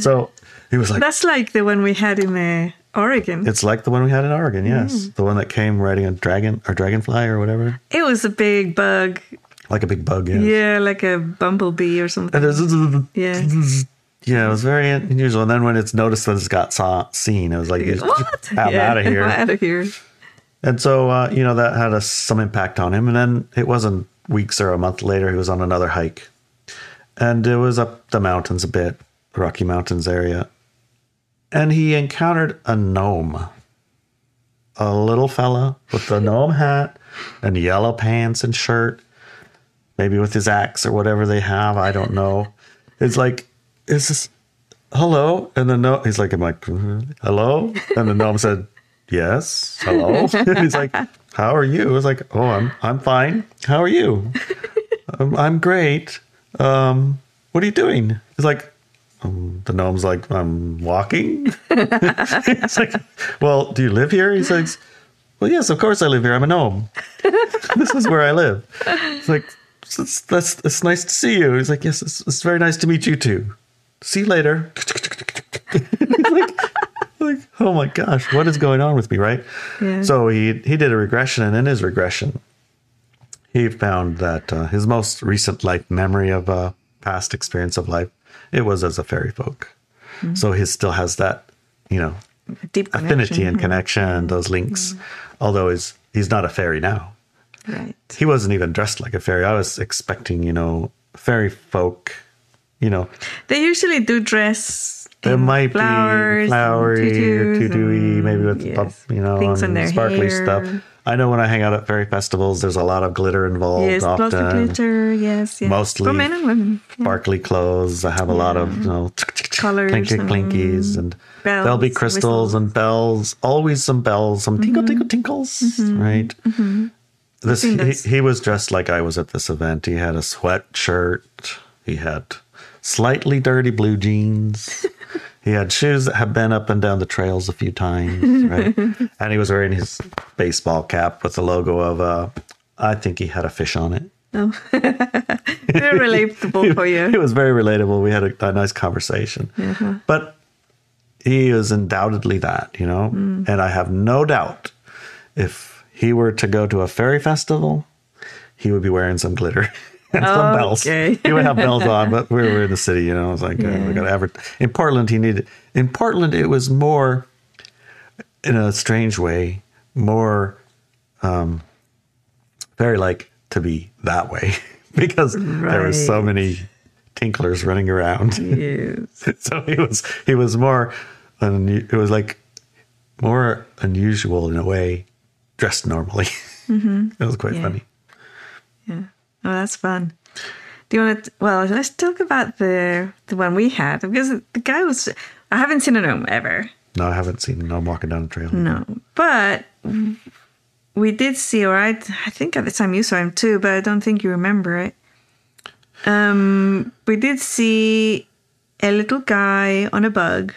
So 0.00 0.30
he 0.70 0.76
was 0.78 0.90
like, 0.90 1.00
That's 1.00 1.24
like 1.24 1.52
the 1.52 1.64
one 1.64 1.82
we 1.82 1.94
had 1.94 2.18
in 2.18 2.36
uh, 2.36 2.70
Oregon. 2.96 3.46
it's 3.46 3.62
like 3.62 3.84
the 3.84 3.90
one 3.90 4.04
we 4.04 4.10
had 4.10 4.24
in 4.24 4.32
Oregon. 4.32 4.64
Yes, 4.66 4.94
Mm. 4.94 5.14
the 5.14 5.24
one 5.24 5.36
that 5.36 5.48
came 5.48 5.80
riding 5.80 6.06
a 6.06 6.10
dragon 6.12 6.60
or 6.66 6.74
dragonfly 6.74 7.26
or 7.26 7.38
whatever, 7.38 7.80
It 7.90 8.02
was 8.04 8.24
a 8.24 8.30
big 8.30 8.74
bug. 8.74 9.20
like 9.68 9.82
a 9.82 9.86
big 9.86 10.04
bug. 10.04 10.28
Yes. 10.28 10.42
Yeah, 10.42 10.78
like 10.78 11.02
a 11.02 11.18
bumblebee 11.18 12.00
or 12.00 12.08
something. 12.08 12.40
Yeah. 13.14 13.42
Yeah, 14.24 14.46
it 14.46 14.48
was 14.48 14.62
very 14.64 14.90
unusual. 14.90 15.42
And 15.42 15.50
then 15.50 15.62
when 15.62 15.76
it's 15.76 15.94
noticed 15.94 16.26
that 16.26 16.32
it's 16.36 16.48
got 16.48 16.72
saw, 16.72 17.06
seen, 17.12 17.52
it 17.52 17.58
was 17.58 17.70
like, 17.70 17.86
What? 18.00 18.48
I'm 18.58 18.72
yeah, 18.72 18.90
out 18.90 18.98
of 18.98 19.04
here. 19.06 19.22
I'm 19.22 19.30
out 19.30 19.50
of 19.50 19.60
here. 19.60 19.86
And 20.64 20.80
so, 20.80 21.10
uh, 21.10 21.30
you 21.30 21.44
know, 21.44 21.54
that 21.54 21.76
had 21.76 21.92
a, 21.92 22.00
some 22.00 22.40
impact 22.40 22.80
on 22.80 22.92
him. 22.92 23.06
And 23.06 23.16
then 23.16 23.48
it 23.56 23.68
wasn't 23.68 24.08
weeks 24.28 24.60
or 24.60 24.72
a 24.72 24.78
month 24.78 25.02
later, 25.02 25.30
he 25.30 25.36
was 25.36 25.48
on 25.48 25.60
another 25.62 25.86
hike. 25.88 26.28
And 27.18 27.46
it 27.46 27.56
was 27.56 27.78
up 27.78 28.10
the 28.10 28.18
mountains 28.18 28.64
a 28.64 28.68
bit, 28.68 28.98
Rocky 29.36 29.62
Mountains 29.64 30.08
area. 30.08 30.48
And 31.56 31.72
he 31.72 31.94
encountered 31.94 32.60
a 32.66 32.76
gnome, 32.76 33.48
a 34.76 34.94
little 34.94 35.26
fella 35.26 35.76
with 35.90 36.06
the 36.06 36.20
gnome 36.20 36.50
hat 36.50 36.98
and 37.40 37.56
yellow 37.56 37.94
pants 37.94 38.44
and 38.44 38.54
shirt, 38.54 39.00
maybe 39.96 40.18
with 40.18 40.34
his 40.34 40.48
axe 40.48 40.84
or 40.84 40.92
whatever 40.92 41.24
they 41.24 41.40
have. 41.40 41.78
I 41.78 41.92
don't 41.92 42.12
know. 42.12 42.48
It's 43.00 43.16
like, 43.16 43.46
is 43.86 44.08
this 44.08 44.28
hello? 44.92 45.50
And 45.56 45.70
the 45.70 45.78
gnome, 45.78 46.04
he's 46.04 46.18
like, 46.18 46.34
I'm 46.34 46.42
like, 46.42 46.60
"Mhm. 46.60 47.16
hello? 47.22 47.72
And 47.96 48.06
the 48.06 48.14
gnome 48.14 48.36
said, 48.36 48.66
yes, 49.08 49.78
hello. 49.80 50.26
he's 50.60 50.74
like, 50.74 50.94
how 51.32 51.56
are 51.56 51.64
you? 51.64 51.88
I 51.88 51.92
was 51.92 52.04
like, 52.04 52.22
oh, 52.36 52.42
I'm, 52.48 52.70
I'm 52.82 52.98
fine. 52.98 53.44
How 53.64 53.82
are 53.82 53.88
you? 53.88 54.30
um, 55.18 55.34
I'm 55.36 55.58
great. 55.58 56.20
Um, 56.60 57.18
what 57.52 57.62
are 57.62 57.66
you 57.66 57.72
doing? 57.72 58.20
He's 58.36 58.44
like, 58.44 58.70
um, 59.26 59.62
the 59.64 59.72
gnome's 59.72 60.04
like, 60.04 60.30
I'm 60.30 60.78
walking. 60.78 61.52
it's 61.70 62.78
like, 62.78 62.92
well, 63.40 63.72
do 63.72 63.82
you 63.82 63.90
live 63.90 64.10
here? 64.10 64.34
He's 64.34 64.50
like, 64.50 64.66
well, 65.40 65.50
yes, 65.50 65.70
of 65.70 65.78
course 65.78 66.02
I 66.02 66.06
live 66.06 66.22
here. 66.22 66.34
I'm 66.34 66.42
a 66.42 66.46
gnome. 66.46 66.88
this 67.76 67.94
is 67.94 68.08
where 68.08 68.22
I 68.22 68.32
live. 68.32 68.66
It's 68.86 69.28
like, 69.28 69.44
it's, 69.82 70.22
that's, 70.22 70.58
it's 70.64 70.82
nice 70.82 71.04
to 71.04 71.10
see 71.10 71.38
you. 71.38 71.54
He's 71.54 71.70
like, 71.70 71.84
yes, 71.84 72.02
it's, 72.02 72.20
it's 72.22 72.42
very 72.42 72.58
nice 72.58 72.76
to 72.78 72.86
meet 72.86 73.06
you 73.06 73.16
too. 73.16 73.54
See 74.02 74.20
you 74.20 74.26
later. 74.26 74.72
like, 76.30 76.50
like, 77.20 77.38
oh 77.60 77.72
my 77.72 77.86
gosh, 77.86 78.32
what 78.32 78.46
is 78.46 78.56
going 78.56 78.80
on 78.80 78.94
with 78.94 79.10
me, 79.10 79.18
right? 79.18 79.42
Yeah. 79.80 80.02
So 80.02 80.28
he 80.28 80.54
he 80.60 80.76
did 80.76 80.92
a 80.92 80.96
regression, 80.96 81.44
and 81.44 81.56
in 81.56 81.66
his 81.66 81.82
regression, 81.82 82.40
he 83.52 83.68
found 83.68 84.18
that 84.18 84.52
uh, 84.52 84.66
his 84.66 84.86
most 84.86 85.22
recent 85.22 85.64
life 85.64 85.90
memory 85.90 86.30
of 86.30 86.48
a 86.48 86.74
past 87.00 87.34
experience 87.34 87.76
of 87.76 87.88
life 87.88 88.10
it 88.52 88.62
was 88.62 88.82
as 88.84 88.98
a 88.98 89.04
fairy 89.04 89.30
folk. 89.30 89.74
Mm-hmm. 90.20 90.34
So 90.34 90.52
he 90.52 90.64
still 90.66 90.92
has 90.92 91.16
that, 91.16 91.44
you 91.90 91.98
know, 91.98 92.14
Deep 92.72 92.88
affinity 92.94 93.42
mm-hmm. 93.42 93.42
connection. 93.42 93.46
and 93.48 93.58
connection, 93.60 94.26
those 94.28 94.48
links. 94.50 94.94
Although 95.40 95.70
he's 95.70 95.94
he's 96.14 96.30
not 96.30 96.44
a 96.44 96.48
fairy 96.48 96.80
now. 96.80 97.12
Right. 97.68 97.94
He 98.16 98.24
wasn't 98.24 98.54
even 98.54 98.72
dressed 98.72 99.00
like 99.00 99.14
a 99.14 99.20
fairy. 99.20 99.44
I 99.44 99.52
was 99.52 99.78
expecting, 99.78 100.44
you 100.44 100.52
know, 100.52 100.92
fairy 101.14 101.50
folk, 101.50 102.14
you 102.78 102.88
know, 102.88 103.08
They 103.48 103.60
usually 103.60 103.98
do 104.00 104.20
dress. 104.20 105.08
there 105.22 105.36
might 105.36 105.72
flowers, 105.72 106.46
be 106.46 106.48
flowery 106.50 107.38
or 107.38 107.54
tutus, 107.54 107.68
tutu 107.74 108.22
maybe 108.22 108.44
with 108.44 108.62
and- 108.62 108.74
pop, 108.76 108.92
you 109.10 109.20
know, 109.20 109.38
things 109.38 109.62
and 109.62 109.76
their 109.76 109.88
sparkly 109.88 110.28
hair. 110.30 110.44
stuff. 110.44 110.82
I 111.06 111.14
know 111.16 111.30
when 111.30 111.38
I 111.38 111.46
hang 111.46 111.62
out 111.62 111.72
at 111.72 111.86
fairy 111.86 112.04
festivals, 112.04 112.60
there's 112.62 112.74
a 112.76 112.82
lot 112.82 113.02
of 113.04 113.14
glitter 113.14 113.46
involved. 113.46 113.86
Yes, 113.86 114.02
lots 114.02 114.20
of 114.20 114.34
often. 114.34 114.66
glitter. 114.66 115.14
Yes, 115.14 115.60
yes. 115.60 115.70
Mostly 115.70 116.04
for 116.04 116.12
men 116.12 116.32
and 116.32 116.46
women. 116.46 116.80
Yeah. 116.98 117.04
sparkly 117.04 117.38
clothes. 117.38 118.04
I 118.04 118.10
have 118.10 118.28
a 118.28 118.34
lot 118.34 118.56
of 118.56 118.76
you 118.78 118.84
know 118.84 119.12
Colours 119.50 119.90
clinky 119.92 120.14
and 120.16 120.28
clinkies 120.28 120.98
and 120.98 121.14
there'll 121.44 121.78
be 121.78 121.88
bells, 121.88 121.96
crystals 121.96 122.54
and 122.54 122.74
bells. 122.74 123.36
Always 123.42 123.84
some 123.84 124.02
bells, 124.02 124.42
some 124.44 124.60
tinkle 124.60 124.82
Mm-hmm. 124.82 124.86
tinkle 124.88 125.08
tinkles. 125.08 125.62
Right. 125.80 126.34
This 127.42 127.62
he, 127.62 128.10
he 128.10 128.20
was 128.20 128.40
dressed 128.40 128.70
like 128.72 128.90
I 128.90 129.00
was 129.00 129.16
at 129.16 129.28
this 129.28 129.48
event. 129.48 129.86
He 129.86 129.94
had 129.94 130.16
a 130.16 130.20
sweatshirt. 130.20 131.58
He 131.84 131.96
had 131.96 132.24
slightly 132.82 133.38
dirty 133.40 133.70
blue 133.70 133.96
jeans. 133.96 134.84
He 135.46 135.52
had 135.52 135.72
shoes 135.72 136.06
that 136.06 136.16
had 136.16 136.32
been 136.32 136.52
up 136.52 136.68
and 136.70 136.82
down 136.82 136.98
the 136.98 137.06
trails 137.06 137.48
a 137.48 137.52
few 137.52 137.70
times, 137.70 138.44
right? 138.50 138.76
and 139.20 139.30
he 139.32 139.38
was 139.38 139.48
wearing 139.48 139.70
his 139.70 140.00
baseball 140.36 140.82
cap 140.82 141.22
with 141.22 141.36
the 141.36 141.42
logo 141.42 141.78
of 141.78 142.00
uh 142.00 142.30
I 142.76 142.96
think 142.96 143.20
he 143.20 143.28
had 143.28 143.44
a 143.44 143.48
fish 143.48 143.76
on 143.76 143.92
it. 143.92 144.02
No. 144.32 144.48
Very 144.72 146.00
relatable 146.00 146.74
for 146.74 146.84
you. 146.84 147.06
It 147.06 147.18
was 147.18 147.32
very 147.32 147.52
relatable. 147.62 148.02
We 148.02 148.10
had 148.10 148.24
a, 148.24 148.48
a 148.48 148.52
nice 148.52 148.72
conversation. 148.72 149.50
Uh-huh. 149.56 149.94
But 150.06 150.36
he 151.24 151.48
is 151.48 151.70
undoubtedly 151.72 152.38
that, 152.38 152.76
you 152.78 152.86
know? 152.86 153.10
Mm. 153.14 153.48
And 153.48 153.62
I 153.62 153.68
have 153.68 153.90
no 153.90 154.24
doubt 154.24 154.72
if 155.36 155.84
he 155.92 156.12
were 156.12 156.32
to 156.32 156.46
go 156.46 156.66
to 156.66 156.82
a 156.82 156.88
fairy 156.88 157.18
festival, 157.18 157.86
he 158.56 158.72
would 158.72 158.82
be 158.82 158.90
wearing 158.90 159.16
some 159.16 159.34
glitter 159.34 159.72
some 160.24 160.54
bells. 160.56 160.86
Okay. 160.86 161.18
He 161.24 161.32
would 161.32 161.44
have 161.44 161.56
bells 161.56 161.82
on, 161.84 162.10
but 162.10 162.30
we 162.30 162.42
were 162.42 162.64
in 162.64 162.70
the 162.70 162.76
city, 162.76 163.04
you 163.04 163.14
know? 163.14 163.28
I 163.28 163.32
was 163.32 163.42
like, 163.42 163.62
uh, 163.62 163.68
Yeah. 163.68 163.86
we 163.86 163.92
got 163.94 164.04
to 164.04 164.10
ever. 164.10 164.30
In 164.60 164.70
Portland, 164.70 165.10
he 165.10 165.18
needed. 165.18 165.46
In 165.74 165.88
Portland, 165.88 166.34
it 166.34 166.46
was 166.48 166.70
more, 166.70 167.26
in 168.44 168.56
a 168.56 168.72
strange 168.72 169.18
way, 169.18 169.62
more 169.94 170.56
um, 171.22 171.62
fairy 172.76 172.96
like 172.98 173.30
to 173.50 173.60
be 173.60 173.90
that 174.04 174.30
way 174.30 174.54
because 174.94 175.34
there 175.34 175.80
were 175.82 175.92
so 175.92 176.22
many 176.22 176.58
tinklers 177.14 177.64
running 177.64 177.88
around. 177.88 178.38
Yes. 178.38 179.28
so 179.40 179.62
he 179.62 179.76
was 179.76 180.02
he 180.26 180.34
was 180.34 180.56
more 180.56 180.92
un, 181.40 181.68
it 181.68 181.92
was 181.92 182.10
like 182.10 182.38
more 183.22 183.66
unusual 183.80 184.50
in 184.50 184.56
a 184.58 184.64
way 184.64 185.06
dressed 185.56 185.86
normally 185.86 186.26
it 186.68 187.18
was 187.18 187.36
quite 187.36 187.54
Yeah. 187.54 187.62
funny 187.62 187.82
Yeah. 188.86 189.02
Oh, 189.46 189.52
that's 189.52 189.76
fun. 189.76 190.12
Do 190.88 190.96
you 190.96 191.02
want 191.04 191.24
to? 191.24 191.30
Well, 191.40 191.64
let's 191.66 191.90
talk 191.90 192.18
about 192.20 192.58
the 192.58 193.12
the 193.26 193.36
one 193.36 193.54
we 193.54 193.68
had 193.70 194.00
because 194.00 194.28
the 194.52 194.60
guy 194.60 194.82
was. 194.84 195.08
I 195.52 195.56
haven't 195.58 195.80
seen 195.80 195.94
a 195.96 196.00
gnome 196.00 196.26
ever. 196.28 196.68
no 196.98 197.06
i 197.06 197.14
haven't 197.14 197.40
seen 197.40 197.58
no 197.68 197.78
walking 197.78 198.10
down 198.10 198.22
the 198.26 198.28
trail 198.28 198.50
No, 198.52 198.84
but 199.14 199.64
we 200.94 201.12
did 201.12 201.36
see, 201.36 201.64
or 201.64 201.76
I, 201.76 201.90
I 202.26 202.30
think 202.30 202.56
at 202.56 202.64
the 202.64 202.70
time 202.72 202.94
you 202.94 203.02
saw 203.04 203.16
him 203.18 203.30
too, 203.30 203.58
but 203.60 203.70
I 203.70 203.80
don't 203.80 204.00
think 204.02 204.24
you 204.24 204.30
remember 204.30 204.76
it. 204.78 204.94
Um, 206.04 206.92
we 207.06 207.16
did 207.16 207.38
see 207.38 208.26
a 208.82 208.90
little 208.92 209.20
guy 209.20 209.88
on 209.92 210.04
a 210.04 210.10
bug, 210.10 210.54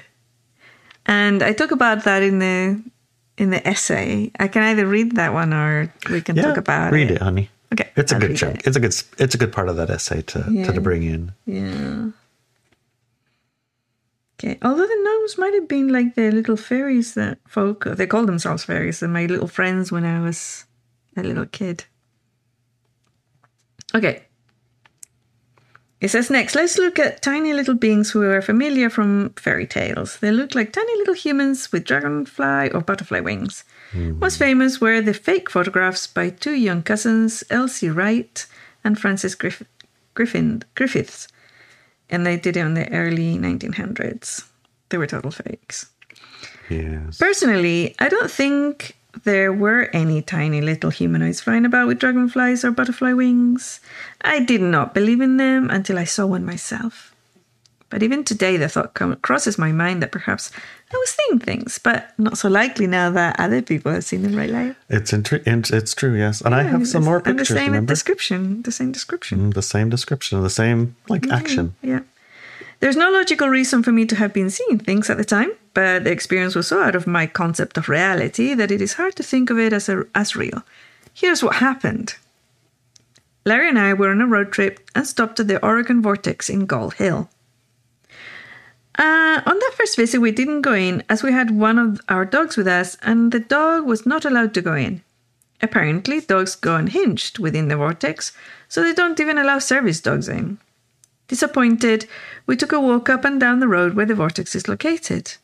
and 1.05 1.41
I 1.43 1.53
talk 1.53 1.71
about 1.71 2.03
that 2.05 2.23
in 2.23 2.39
the 2.39 2.81
in 3.37 3.49
the 3.51 3.61
essay. 3.67 4.31
I 4.39 4.47
can 4.47 4.63
either 4.63 4.85
read 4.87 5.15
that 5.15 5.33
one 5.33 5.53
or 5.53 5.91
we 6.09 6.21
can 6.21 6.35
yeah 6.35 6.43
talk 6.43 6.57
about 6.57 6.91
read 6.91 7.11
it. 7.11 7.13
Read 7.13 7.15
it 7.17 7.21
honey 7.21 7.49
Okay, 7.73 7.89
it's 7.95 8.11
a 8.11 8.15
I'll 8.15 8.21
good 8.21 8.35
chunk 8.35 8.59
it. 8.59 8.67
it's 8.67 8.75
a 8.77 8.79
good 8.79 8.95
it's 9.19 9.35
a 9.35 9.37
good 9.37 9.51
part 9.51 9.69
of 9.69 9.75
that 9.77 9.89
essay 9.89 10.21
to 10.23 10.43
to, 10.43 10.73
to 10.73 10.81
bring 10.81 11.03
in 11.03 11.33
Yeah. 11.45 12.09
Okay. 14.39 14.57
Although 14.61 14.87
the 14.87 15.01
gnomes 15.03 15.37
might 15.37 15.53
have 15.53 15.67
been 15.67 15.89
like 15.89 16.15
the 16.15 16.31
little 16.31 16.55
fairies 16.55 17.13
that 17.15 17.39
folk 17.47 17.83
they 17.83 18.07
call 18.07 18.25
themselves 18.25 18.63
fairies 18.63 19.01
They're 19.01 19.09
my 19.09 19.25
little 19.25 19.47
friends 19.49 19.91
when 19.91 20.05
I 20.05 20.21
was 20.21 20.65
a 21.17 21.23
little 21.23 21.45
kid. 21.45 21.83
Okay. 23.93 24.23
It 26.01 26.09
says 26.09 26.29
next, 26.29 26.55
let's 26.55 26.77
look 26.77 26.97
at 26.97 27.21
tiny 27.21 27.53
little 27.53 27.75
beings 27.75 28.11
who 28.11 28.23
are 28.23 28.41
familiar 28.41 28.89
from 28.89 29.31
fairy 29.31 29.67
tales. 29.67 30.17
They 30.19 30.31
look 30.31 30.55
like 30.55 30.71
tiny 30.71 30.95
little 30.97 31.13
humans 31.13 31.71
with 31.73 31.83
dragonfly 31.83 32.71
or 32.71 32.79
butterfly 32.79 33.19
wings. 33.19 33.65
Hmm. 33.91 34.17
Most 34.17 34.37
famous 34.37 34.79
were 34.79 35.01
the 35.01 35.13
fake 35.13 35.49
photographs 35.49 36.07
by 36.07 36.29
two 36.29 36.53
young 36.53 36.83
cousins, 36.83 37.43
Elsie 37.49 37.89
Wright 37.89 38.45
and 38.83 38.97
Frances 38.97 39.35
Griff- 39.35 39.63
Griffin 40.13 40.63
Griffiths, 40.75 41.27
and 42.09 42.25
they 42.25 42.37
did 42.37 42.55
it 42.55 42.61
in 42.61 42.75
the 42.75 42.89
early 42.93 43.37
1900s. 43.37 44.45
They 44.87 44.97
were 44.97 45.07
total 45.07 45.31
fakes. 45.31 45.87
yes 46.69 47.17
Personally, 47.17 47.93
I 47.99 48.07
don't 48.07 48.31
think 48.31 48.95
there 49.23 49.51
were 49.51 49.89
any 49.93 50.21
tiny 50.21 50.61
little 50.61 50.89
humanoids 50.91 51.41
flying 51.41 51.65
about 51.65 51.87
with 51.87 51.99
dragonflies 51.99 52.63
or 52.63 52.71
butterfly 52.71 53.13
wings. 53.13 53.79
I 54.21 54.39
did 54.39 54.61
not 54.61 54.93
believe 54.93 55.19
in 55.21 55.37
them 55.37 55.69
until 55.69 55.97
I 55.97 56.03
saw 56.05 56.25
one 56.25 56.45
myself. 56.45 57.13
But 57.89 58.03
even 58.03 58.23
today, 58.23 58.55
the 58.55 58.69
thought 58.69 58.93
crosses 59.23 59.57
my 59.57 59.71
mind 59.71 60.03
that 60.03 60.11
perhaps 60.11 60.51
I 60.93 60.97
was 60.97 61.09
seeing 61.09 61.39
things, 61.39 61.79
but 61.79 62.13
not 62.19 62.37
so 62.37 62.47
likely 62.47 62.85
now 62.85 63.09
that 63.09 63.39
other 63.39 63.63
people 63.63 63.91
have 63.91 64.03
seen 64.03 64.21
them 64.21 64.35
right 64.35 64.49
live. 64.49 64.75
it's 64.89 65.11
intri- 65.11 65.41
it's 65.73 65.93
true 65.95 66.13
yes 66.15 66.41
and 66.41 66.53
i 66.53 66.61
have 66.63 66.87
some 66.87 67.03
more 67.03 67.21
and 67.25 67.39
the 67.39 67.45
same 67.45 67.71
remember 67.73 67.91
description. 67.93 68.61
The 68.61 68.71
same 68.71 68.91
description. 68.91 69.39
Mm, 69.39 69.53
the 69.55 69.61
same 69.63 69.89
description 69.89 70.43
the 70.43 70.49
same 70.51 70.95
like 71.09 71.27
action 71.31 71.73
Yeah. 71.81 72.01
There's 72.79 72.95
no 72.95 73.11
logical 73.11 73.49
reason 73.49 73.83
for 73.83 73.91
me 73.91 74.05
to 74.05 74.15
have 74.15 74.33
been 74.33 74.49
seeing 74.49 74.79
things 74.79 75.09
at 75.09 75.17
the 75.17 75.25
time, 75.25 75.51
but 75.73 76.05
the 76.05 76.11
experience 76.11 76.55
was 76.55 76.67
so 76.67 76.81
out 76.81 76.95
of 76.95 77.07
my 77.07 77.27
concept 77.27 77.77
of 77.77 77.89
reality 77.89 78.53
that 78.53 78.71
it 78.71 78.81
is 78.81 78.93
hard 78.93 79.15
to 79.17 79.23
think 79.23 79.49
of 79.49 79.59
it 79.59 79.73
as, 79.73 79.89
a, 79.89 80.05
as 80.15 80.35
real. 80.35 80.63
Here's 81.13 81.43
what 81.43 81.55
happened 81.55 82.15
Larry 83.45 83.69
and 83.69 83.79
I 83.79 83.93
were 83.93 84.11
on 84.11 84.21
a 84.21 84.27
road 84.27 84.51
trip 84.51 84.79
and 84.95 85.05
stopped 85.05 85.39
at 85.39 85.47
the 85.47 85.63
Oregon 85.65 86.01
Vortex 86.01 86.49
in 86.49 86.65
Gold 86.65 86.95
Hill. 86.95 87.29
Uh, 88.97 89.41
on 89.45 89.59
that 89.59 89.73
first 89.77 89.95
visit, 89.95 90.19
we 90.19 90.31
didn't 90.31 90.61
go 90.61 90.73
in 90.73 91.03
as 91.09 91.23
we 91.23 91.31
had 91.31 91.51
one 91.51 91.79
of 91.79 92.01
our 92.09 92.25
dogs 92.25 92.57
with 92.57 92.67
us, 92.67 92.97
and 93.01 93.31
the 93.31 93.39
dog 93.39 93.85
was 93.85 94.05
not 94.05 94.25
allowed 94.25 94.53
to 94.53 94.61
go 94.61 94.75
in. 94.75 95.01
Apparently, 95.61 96.21
dogs 96.21 96.55
go 96.55 96.75
unhinged 96.75 97.39
within 97.39 97.69
the 97.69 97.77
vortex, 97.77 98.33
so 98.67 98.81
they 98.81 98.93
don't 98.93 99.19
even 99.19 99.37
allow 99.37 99.59
service 99.59 100.01
dogs 100.01 100.27
in. 100.27 100.57
Disappointed, 101.29 102.07
we 102.47 102.57
took 102.57 102.71
a 102.71 102.79
walk 102.79 103.07
up 103.07 103.23
and 103.23 103.39
down 103.39 103.59
the 103.59 103.67
road 103.67 103.93
where 103.93 104.07
the 104.07 104.15
vortex 104.15 104.55
is 104.55 104.67
located. 104.67 105.35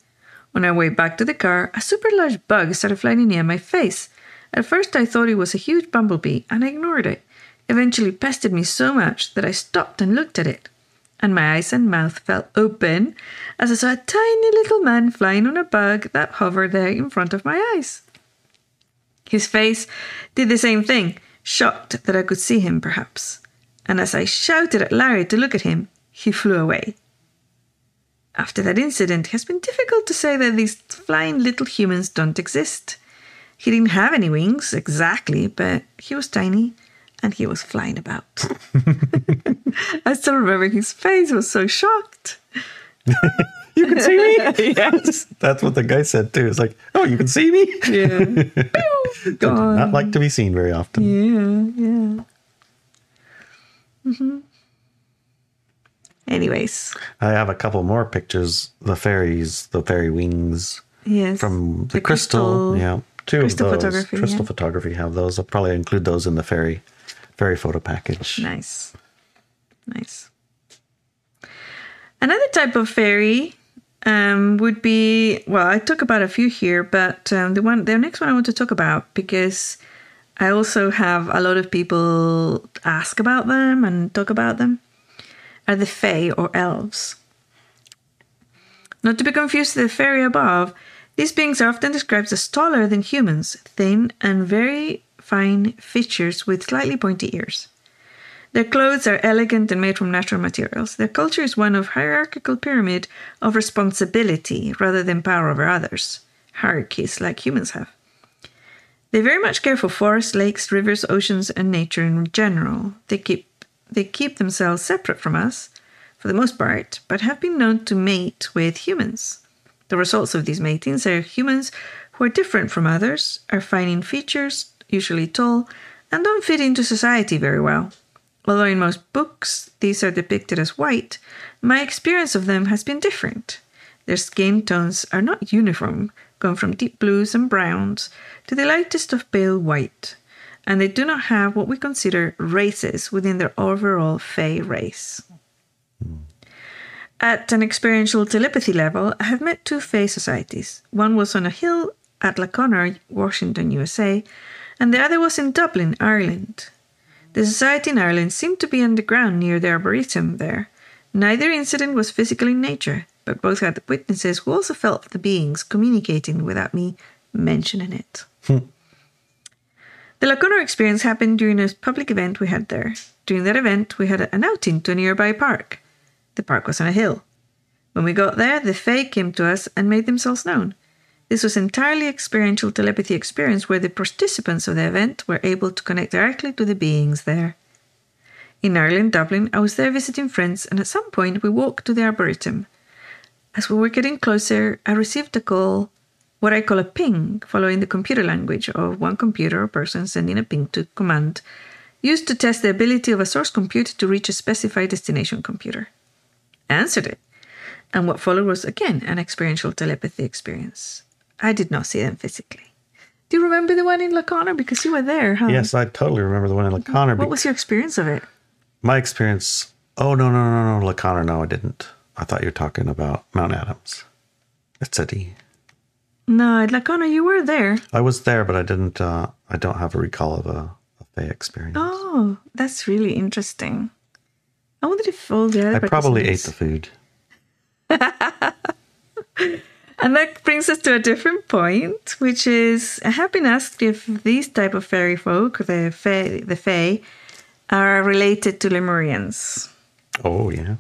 On 0.55 0.65
our 0.65 0.73
way 0.73 0.89
back 0.89 1.15
to 1.17 1.25
the 1.25 1.35
car, 1.35 1.69
a 1.75 1.81
super 1.81 2.09
large 2.11 2.45
bug 2.47 2.73
started 2.73 2.99
flying 2.99 3.27
near 3.27 3.43
my 3.43 3.59
face. 3.59 4.09
At 4.51 4.65
first, 4.65 4.95
I 4.95 5.05
thought 5.05 5.29
it 5.29 5.35
was 5.35 5.53
a 5.53 5.59
huge 5.59 5.91
bumblebee 5.91 6.41
and 6.49 6.65
I 6.65 6.69
ignored 6.69 7.05
it. 7.05 7.21
Eventually, 7.69 8.11
pestered 8.11 8.51
me 8.51 8.63
so 8.63 8.93
much 8.93 9.35
that 9.35 9.45
I 9.45 9.51
stopped 9.51 10.01
and 10.01 10.15
looked 10.15 10.39
at 10.39 10.47
it. 10.47 10.69
And 11.19 11.35
my 11.35 11.53
eyes 11.53 11.71
and 11.71 11.89
mouth 11.89 12.17
fell 12.17 12.47
open 12.55 13.15
as 13.59 13.71
I 13.71 13.75
saw 13.75 13.93
a 13.93 13.97
tiny 13.97 14.51
little 14.57 14.79
man 14.79 15.11
flying 15.11 15.45
on 15.45 15.55
a 15.55 15.63
bug 15.63 16.11
that 16.13 16.31
hovered 16.33 16.71
there 16.71 16.87
in 16.87 17.11
front 17.11 17.33
of 17.33 17.45
my 17.45 17.61
eyes. 17.75 18.01
His 19.29 19.45
face 19.45 19.85
did 20.33 20.49
the 20.49 20.57
same 20.57 20.83
thing, 20.83 21.19
shocked 21.43 22.05
that 22.05 22.15
I 22.15 22.23
could 22.23 22.39
see 22.39 22.59
him, 22.59 22.81
perhaps. 22.81 23.39
And 23.85 23.99
as 23.99 24.15
I 24.15 24.25
shouted 24.25 24.81
at 24.81 24.91
Larry 24.91 25.25
to 25.25 25.37
look 25.37 25.53
at 25.55 25.61
him, 25.61 25.89
he 26.11 26.31
flew 26.31 26.55
away. 26.57 26.95
After 28.35 28.61
that 28.63 28.77
incident, 28.77 29.27
it 29.27 29.31
has 29.31 29.45
been 29.45 29.59
difficult 29.59 30.07
to 30.07 30.13
say 30.13 30.35
that 30.37 30.55
these 30.55 30.75
flying 30.75 31.39
little 31.39 31.65
humans 31.65 32.09
don't 32.09 32.39
exist. 32.39 32.97
He 33.57 33.71
didn't 33.71 33.91
have 33.91 34.13
any 34.13 34.29
wings, 34.29 34.73
exactly, 34.73 35.47
but 35.47 35.83
he 35.97 36.15
was 36.15 36.27
tiny 36.27 36.73
and 37.23 37.33
he 37.33 37.45
was 37.47 37.63
flying 37.63 37.97
about. 37.97 38.25
I 40.05 40.13
still 40.13 40.35
remember 40.35 40.67
his 40.67 40.91
face 40.91 41.31
was 41.31 41.49
so 41.49 41.65
shocked. 41.67 42.39
you 43.75 43.87
can 43.87 43.99
see 44.01 44.17
me 44.17 44.35
yes. 44.75 45.25
that's 45.39 45.61
what 45.61 45.75
the 45.75 45.83
guy 45.83 46.01
said 46.01 46.33
too 46.33 46.47
it's 46.47 46.57
like 46.57 46.75
oh 46.95 47.03
you 47.03 47.17
can 47.17 47.27
see 47.27 47.51
me 47.51 47.71
Yeah. 47.87 49.31
Gone. 49.37 49.75
not 49.75 49.91
like 49.91 50.11
to 50.13 50.19
be 50.19 50.27
seen 50.29 50.55
very 50.55 50.71
often 50.71 51.03
Yeah, 51.03 51.83
yeah. 51.85 52.23
Hmm 54.05 54.39
Anyways, 56.27 56.95
I 57.21 57.29
have 57.31 57.50
a 57.50 57.55
couple 57.55 57.83
more 57.83 58.03
pictures. 58.03 58.71
The 58.81 58.95
fairies, 58.95 59.67
the 59.67 59.83
fairy 59.83 60.09
wings 60.09 60.81
yes. 61.05 61.39
from 61.39 61.88
the, 61.91 62.01
crystal, 62.01 62.75
Yeah, 62.75 63.01
two 63.27 63.41
crystal 63.41 63.67
of 63.67 63.74
those. 63.74 63.83
photography, 63.83 64.17
crystal 64.17 64.39
yeah. 64.39 64.47
photography 64.47 64.93
have 64.93 65.13
those. 65.13 65.38
I'll 65.38 65.45
probably 65.45 65.75
include 65.75 66.03
those 66.05 66.25
in 66.25 66.33
the 66.33 66.41
fairy, 66.41 66.81
fairy 67.38 67.55
photo 67.55 67.79
package. 67.79 68.39
Nice. 68.39 68.93
Nice. 69.85 70.31
Another 72.21 72.47
type 72.53 72.75
of 72.75 72.89
fairy 72.89 73.53
um, 74.07 74.57
would 74.57 74.81
be 74.81 75.43
well, 75.45 75.67
I 75.67 75.77
talk 75.77 76.01
about 76.01 76.24
a 76.24 76.27
few 76.27 76.50
here, 76.50 76.83
but 76.83 77.31
um, 77.31 77.53
the 77.53 77.62
one, 77.62 77.85
the 77.85 78.00
next 78.00 78.19
one 78.19 78.29
I 78.29 78.33
want 78.33 78.47
to 78.47 78.53
talk 78.53 78.71
about 78.71 79.13
because 79.13 79.77
I 80.37 80.49
also 80.49 80.91
have 80.91 81.29
a 81.33 81.39
lot 81.39 81.57
of 81.57 81.71
people 81.71 82.69
ask 82.83 83.19
about 83.19 83.47
them 83.47 83.83
and 83.83 84.13
talk 84.13 84.29
about 84.29 84.57
them 84.57 84.79
are 85.67 85.75
the 85.75 85.85
fae 85.85 86.31
or 86.31 86.49
elves. 86.53 87.15
Not 89.03 89.17
to 89.17 89.23
be 89.23 89.31
confused 89.31 89.75
with 89.75 89.85
the 89.85 89.95
fairy 89.95 90.23
above, 90.23 90.73
these 91.15 91.31
beings 91.31 91.61
are 91.61 91.69
often 91.69 91.91
described 91.91 92.33
as 92.33 92.47
taller 92.47 92.87
than 92.87 93.01
humans, 93.01 93.55
thin 93.63 94.11
and 94.21 94.45
very 94.45 95.03
fine 95.19 95.71
features 95.73 96.45
with 96.45 96.63
slightly 96.63 96.97
pointy 96.97 97.35
ears. 97.35 97.67
Their 98.51 98.63
clothes 98.63 99.07
are 99.07 99.19
elegant 99.23 99.71
and 99.71 99.81
made 99.81 99.97
from 99.97 100.11
natural 100.11 100.41
materials. 100.41 100.95
Their 100.95 101.07
culture 101.07 101.41
is 101.41 101.57
one 101.57 101.75
of 101.75 101.89
hierarchical 101.89 102.55
pyramid 102.55 103.07
of 103.41 103.55
responsibility 103.55 104.73
rather 104.79 105.03
than 105.03 105.23
power 105.23 105.49
over 105.49 105.67
others, 105.67 106.21
hierarchies 106.53 107.19
like 107.19 107.45
humans 107.45 107.71
have. 107.71 107.94
They 109.15 109.22
very 109.22 109.39
much 109.39 109.62
care 109.62 109.77
for 109.77 109.88
forests, 109.88 110.36
lakes, 110.36 110.74
rivers, 110.74 111.05
oceans, 111.07 111.50
and 111.50 111.72
nature 111.72 112.03
in 112.03 112.27
general. 112.34 112.95
They 113.07 113.17
keep 113.17 113.48
they 113.89 114.03
keep 114.03 114.36
themselves 114.36 114.81
separate 114.81 115.22
from 115.22 115.38
us, 115.38 115.69
for 116.17 116.27
the 116.27 116.34
most 116.34 116.57
part, 116.57 117.00
but 117.07 117.22
have 117.22 117.39
been 117.39 117.57
known 117.57 117.86
to 117.86 117.95
mate 117.95 118.53
with 118.53 118.86
humans. 118.86 119.39
The 119.88 119.95
results 119.95 120.36
of 120.36 120.43
these 120.43 120.60
matings 120.60 121.07
are 121.07 121.22
humans 121.22 121.72
who 122.12 122.25
are 122.25 122.29
different 122.38 122.72
from 122.72 122.86
others, 122.86 123.39
are 123.51 123.62
fine 123.62 123.88
in 123.88 124.01
features, 124.01 124.72
usually 124.89 125.27
tall, 125.27 125.69
and 126.12 126.22
don't 126.22 126.43
fit 126.43 126.60
into 126.60 126.84
society 126.84 127.38
very 127.38 127.62
well. 127.62 127.93
Although 128.45 128.65
in 128.65 128.79
most 128.79 129.13
books 129.13 129.72
these 129.79 130.03
are 130.03 130.12
depicted 130.12 130.60
as 130.60 130.77
white, 130.77 131.19
my 131.62 131.79
experience 131.81 132.36
of 132.36 132.48
them 132.48 132.65
has 132.65 132.84
been 132.84 133.00
different. 133.00 133.62
Their 134.07 134.17
skin 134.17 134.65
tones 134.65 135.05
are 135.13 135.22
not 135.22 135.53
uniform, 135.53 136.12
going 136.45 136.55
from 136.55 136.75
deep 136.75 136.99
blues 136.99 137.33
and 137.33 137.49
browns 137.49 138.11
to 138.45 138.53
the 138.53 138.65
lightest 138.65 139.11
of 139.11 139.29
pale 139.31 139.57
white, 139.57 140.15
and 140.67 140.79
they 140.79 140.87
do 140.87 141.03
not 141.03 141.33
have 141.33 141.55
what 141.55 141.67
we 141.67 141.75
consider 141.75 142.35
races 142.37 143.11
within 143.11 143.39
their 143.39 143.53
overall 143.57 144.19
Fey 144.19 144.61
race. 144.61 145.23
At 147.19 147.51
an 147.51 147.63
experiential 147.63 148.27
telepathy 148.27 148.73
level, 148.73 149.15
I 149.19 149.23
have 149.23 149.41
met 149.41 149.65
two 149.65 149.81
Fey 149.81 150.05
societies. 150.05 150.83
One 150.91 151.15
was 151.15 151.33
on 151.33 151.47
a 151.47 151.57
hill 151.61 151.93
at 152.21 152.37
La 152.37 152.45
Conner, 152.45 152.97
Washington, 153.09 153.71
USA, 153.71 154.23
and 154.79 154.93
the 154.93 155.01
other 155.01 155.19
was 155.19 155.39
in 155.39 155.51
Dublin, 155.51 155.95
Ireland. 155.99 156.69
The 157.33 157.43
society 157.43 157.89
in 157.89 157.97
Ireland 157.97 158.33
seemed 158.33 158.59
to 158.59 158.67
be 158.67 158.83
underground 158.83 159.39
near 159.39 159.59
the 159.59 159.71
arboretum 159.71 160.37
there. 160.37 160.69
Neither 161.11 161.49
incident 161.49 161.95
was 161.95 162.11
physical 162.11 162.47
in 162.47 162.61
nature, 162.61 163.07
but 163.25 163.41
both 163.41 163.60
had 163.60 163.82
witnesses 163.88 164.39
who 164.39 164.53
also 164.53 164.74
felt 164.74 165.10
the 165.10 165.20
beings 165.20 165.63
communicating 165.63 166.46
without 166.46 166.74
me 166.74 166.96
mentioning 167.34 167.91
it. 167.91 168.25
Hmm. 168.46 168.60
the 170.20 170.27
La 170.27 170.36
Conner 170.36 170.60
experience 170.60 171.01
happened 171.01 171.39
during 171.39 171.60
a 171.60 171.70
public 171.82 172.10
event 172.10 172.39
we 172.39 172.48
had 172.48 172.70
there. 172.70 172.94
During 173.25 173.44
that 173.44 173.55
event, 173.58 173.98
we 173.98 174.08
had 174.08 174.29
an 174.32 174.44
outing 174.44 174.82
to 174.82 174.91
a 174.91 174.96
nearby 174.96 175.34
park. 175.34 175.82
The 176.36 176.44
park 176.44 176.67
was 176.67 176.79
on 176.79 176.88
a 176.88 176.91
hill. 176.91 177.24
When 177.94 178.05
we 178.05 178.13
got 178.13 178.38
there, 178.38 178.60
the 178.60 178.74
Fae 178.74 179.05
came 179.05 179.32
to 179.34 179.46
us 179.46 179.67
and 179.75 179.89
made 179.89 180.05
themselves 180.05 180.46
known. 180.46 180.75
This 181.29 181.44
was 181.44 181.58
entirely 181.58 182.08
experiential 182.08 182.72
telepathy 182.72 183.15
experience 183.15 183.67
where 183.67 183.79
the 183.79 183.89
participants 183.89 184.67
of 184.67 184.75
the 184.75 184.86
event 184.86 185.27
were 185.27 185.39
able 185.44 185.72
to 185.72 185.84
connect 185.84 186.12
directly 186.12 186.53
to 186.53 186.65
the 186.65 186.75
beings 186.75 187.24
there. 187.24 187.55
In 188.62 188.77
Ireland, 188.77 189.12
Dublin, 189.12 189.50
I 189.53 189.60
was 189.60 189.75
there 189.75 189.91
visiting 189.91 190.29
friends, 190.29 190.65
and 190.65 190.79
at 190.79 190.88
some 190.88 191.10
point 191.12 191.41
we 191.41 191.50
walked 191.50 191.86
to 191.86 191.94
the 191.94 192.03
arboretum. 192.03 192.67
As 193.55 193.69
we 193.69 193.77
were 193.77 193.89
getting 193.89 194.17
closer, 194.19 194.79
I 194.85 194.91
received 194.91 195.35
a 195.38 195.41
call, 195.41 195.89
what 196.41 196.51
I 196.51 196.62
call 196.62 196.77
a 196.79 196.83
ping, 196.83 197.41
following 197.47 197.79
the 197.79 197.88
computer 197.88 198.24
language 198.24 198.69
of 198.69 199.00
one 199.00 199.15
computer 199.15 199.63
or 199.63 199.67
person 199.67 200.07
sending 200.07 200.38
a 200.38 200.43
ping 200.43 200.67
to 200.74 200.85
command, 200.95 201.41
used 202.01 202.27
to 202.27 202.35
test 202.35 202.62
the 202.62 202.69
ability 202.69 203.12
of 203.13 203.21
a 203.21 203.25
source 203.25 203.50
computer 203.50 203.93
to 203.93 204.07
reach 204.07 204.27
a 204.27 204.33
specified 204.33 204.89
destination 204.89 205.41
computer. 205.41 205.88
I 206.69 206.75
answered 206.75 207.07
it, 207.07 207.19
and 207.93 208.07
what 208.07 208.19
followed 208.19 208.45
was 208.45 208.65
again 208.65 209.03
an 209.05 209.19
experiential 209.19 209.71
telepathy 209.71 210.24
experience. 210.24 211.03
I 211.39 211.53
did 211.53 211.71
not 211.71 211.85
see 211.85 212.01
them 212.01 212.17
physically. 212.17 212.74
Do 213.29 213.38
you 213.38 213.43
remember 213.43 213.74
the 213.74 213.85
one 213.85 214.01
in 214.01 214.12
La 214.12 214.21
Conner? 214.21 214.53
Because 214.53 214.83
you 214.83 214.91
were 214.91 215.01
there, 215.01 215.35
huh? 215.35 215.47
Yes, 215.47 215.74
I 215.74 215.85
totally 215.85 216.21
remember 216.21 216.47
the 216.47 216.55
one 216.55 216.65
in 216.65 216.74
La 216.74 216.79
Conner. 216.79 217.15
But 217.15 217.24
What 217.24 217.31
was 217.31 217.45
your 217.45 217.53
experience 217.53 217.97
of 217.97 218.07
it? 218.07 218.24
My 218.81 218.97
experience. 218.97 219.74
Oh 219.97 220.13
no 220.13 220.29
no 220.29 220.51
no 220.51 220.79
no 220.79 220.85
La 220.85 220.93
Conner. 220.93 221.24
No, 221.24 221.43
I 221.43 221.45
didn't. 221.45 221.88
I 222.17 222.24
thought 222.24 222.41
you 222.41 222.48
were 222.48 222.51
talking 222.51 222.88
about 222.88 223.25
Mount 223.34 223.53
Adams. 223.53 224.03
It's 224.81 225.00
a 225.00 225.05
D. 225.05 225.34
No, 226.27 226.63
at 226.63 226.72
La 226.72 226.79
Conner, 226.79 227.05
you 227.05 227.24
were 227.24 227.43
there. 227.43 227.77
I 227.93 228.01
was 228.01 228.24
there, 228.24 228.43
but 228.45 228.55
I 228.55 228.63
didn't. 228.63 229.00
Uh, 229.00 229.27
I 229.50 229.57
don't 229.57 229.77
have 229.77 229.95
a 229.95 230.00
recall 230.00 230.36
of 230.36 230.45
a, 230.48 230.72
a 231.00 231.05
Fey 231.13 231.29
experience. 231.29 231.77
Oh, 231.79 232.38
that's 232.55 232.88
really 232.88 233.13
interesting. 233.13 233.91
I 234.81 234.88
wonder 234.88 235.03
if 235.07 235.31
all 235.31 235.50
the 235.50 235.67
other 235.67 235.86
I 235.86 235.88
probably 235.88 236.27
ate 236.27 236.39
the 236.39 236.51
food. 236.51 236.89
And 240.00 240.15
that 240.15 240.43
brings 240.43 240.67
us 240.69 240.79
to 240.79 240.95
a 240.95 241.00
different 241.00 241.48
point, 241.48 242.19
which 242.19 242.48
is 242.48 243.00
I 243.05 243.12
have 243.12 243.31
been 243.31 243.45
asked 243.45 243.81
if 243.81 244.05
these 244.05 244.48
type 244.50 244.74
of 244.74 244.86
fairy 244.86 245.15
folk, 245.15 245.57
the 245.60 245.91
fae, 245.91 246.41
the 246.45 246.55
fae, 246.55 247.01
are 247.69 248.03
related 248.03 248.60
to 248.62 248.69
Lemurians, 248.69 249.69
Oh 250.24 250.50
yeah. 250.50 250.75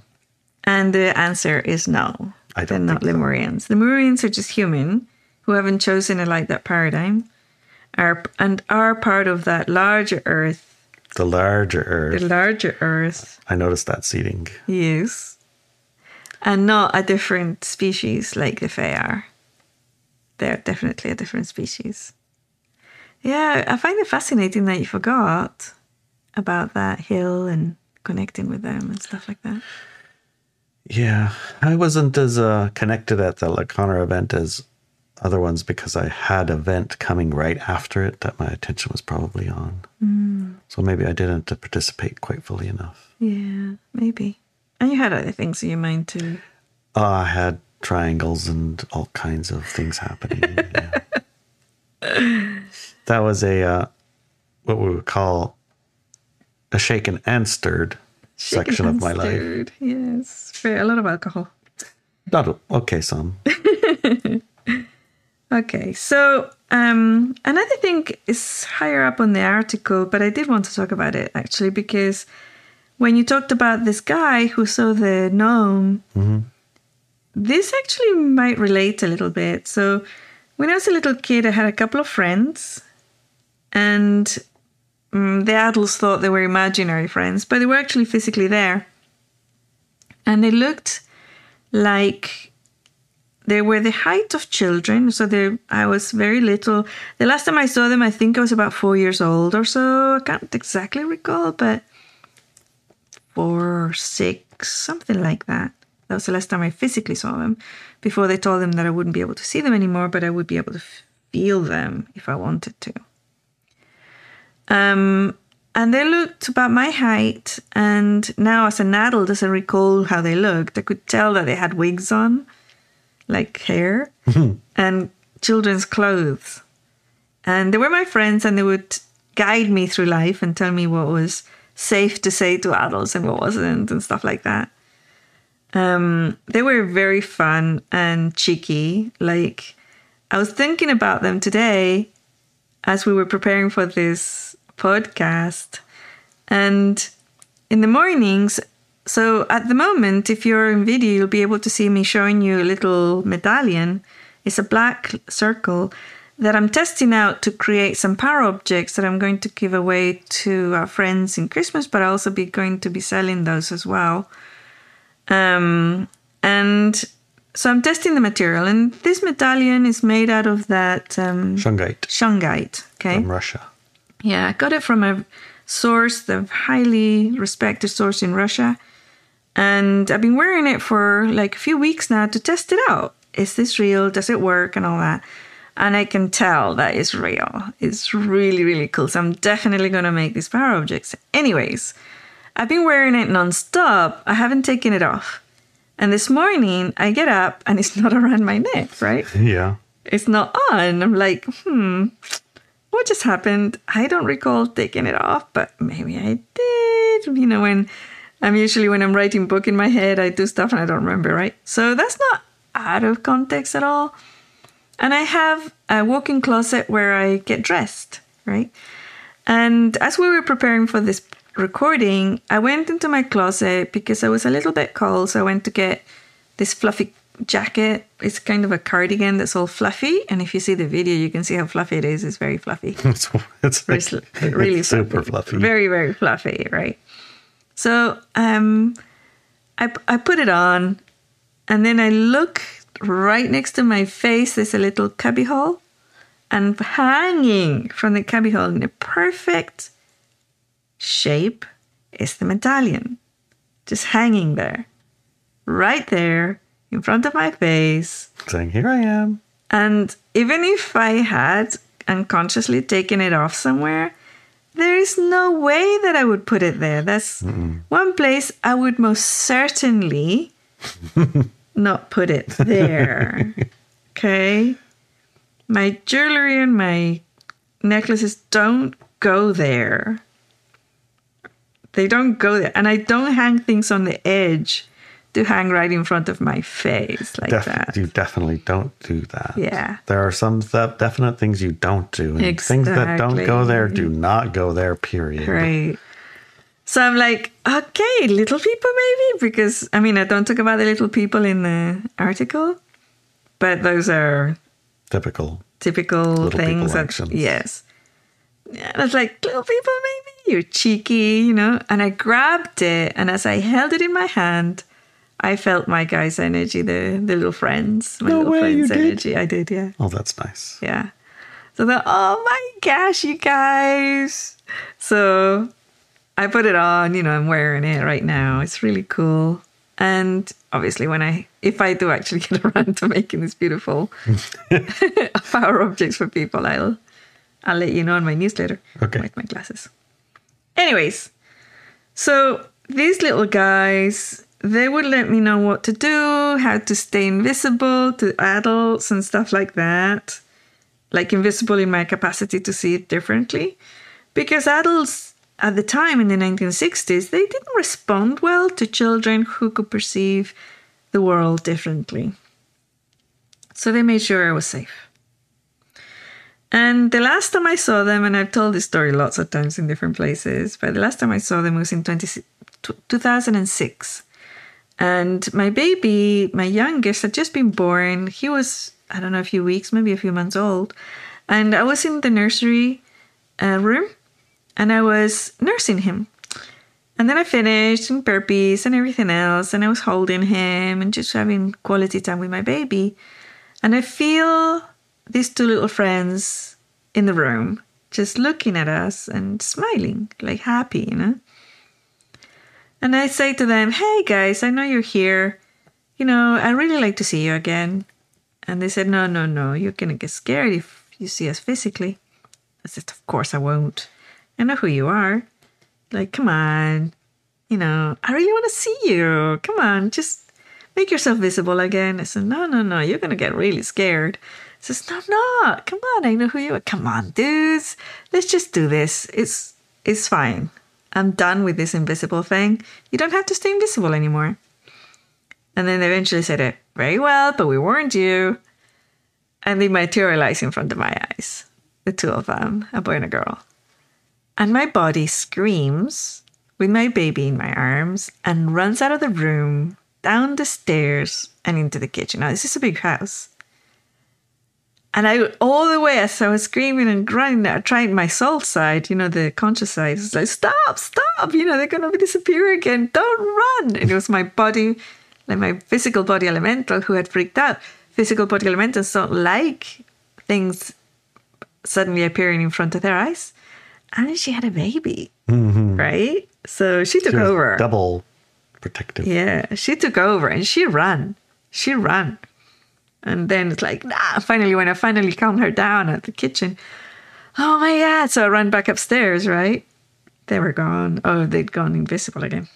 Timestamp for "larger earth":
9.69-10.61, 11.25-12.19, 12.27-13.39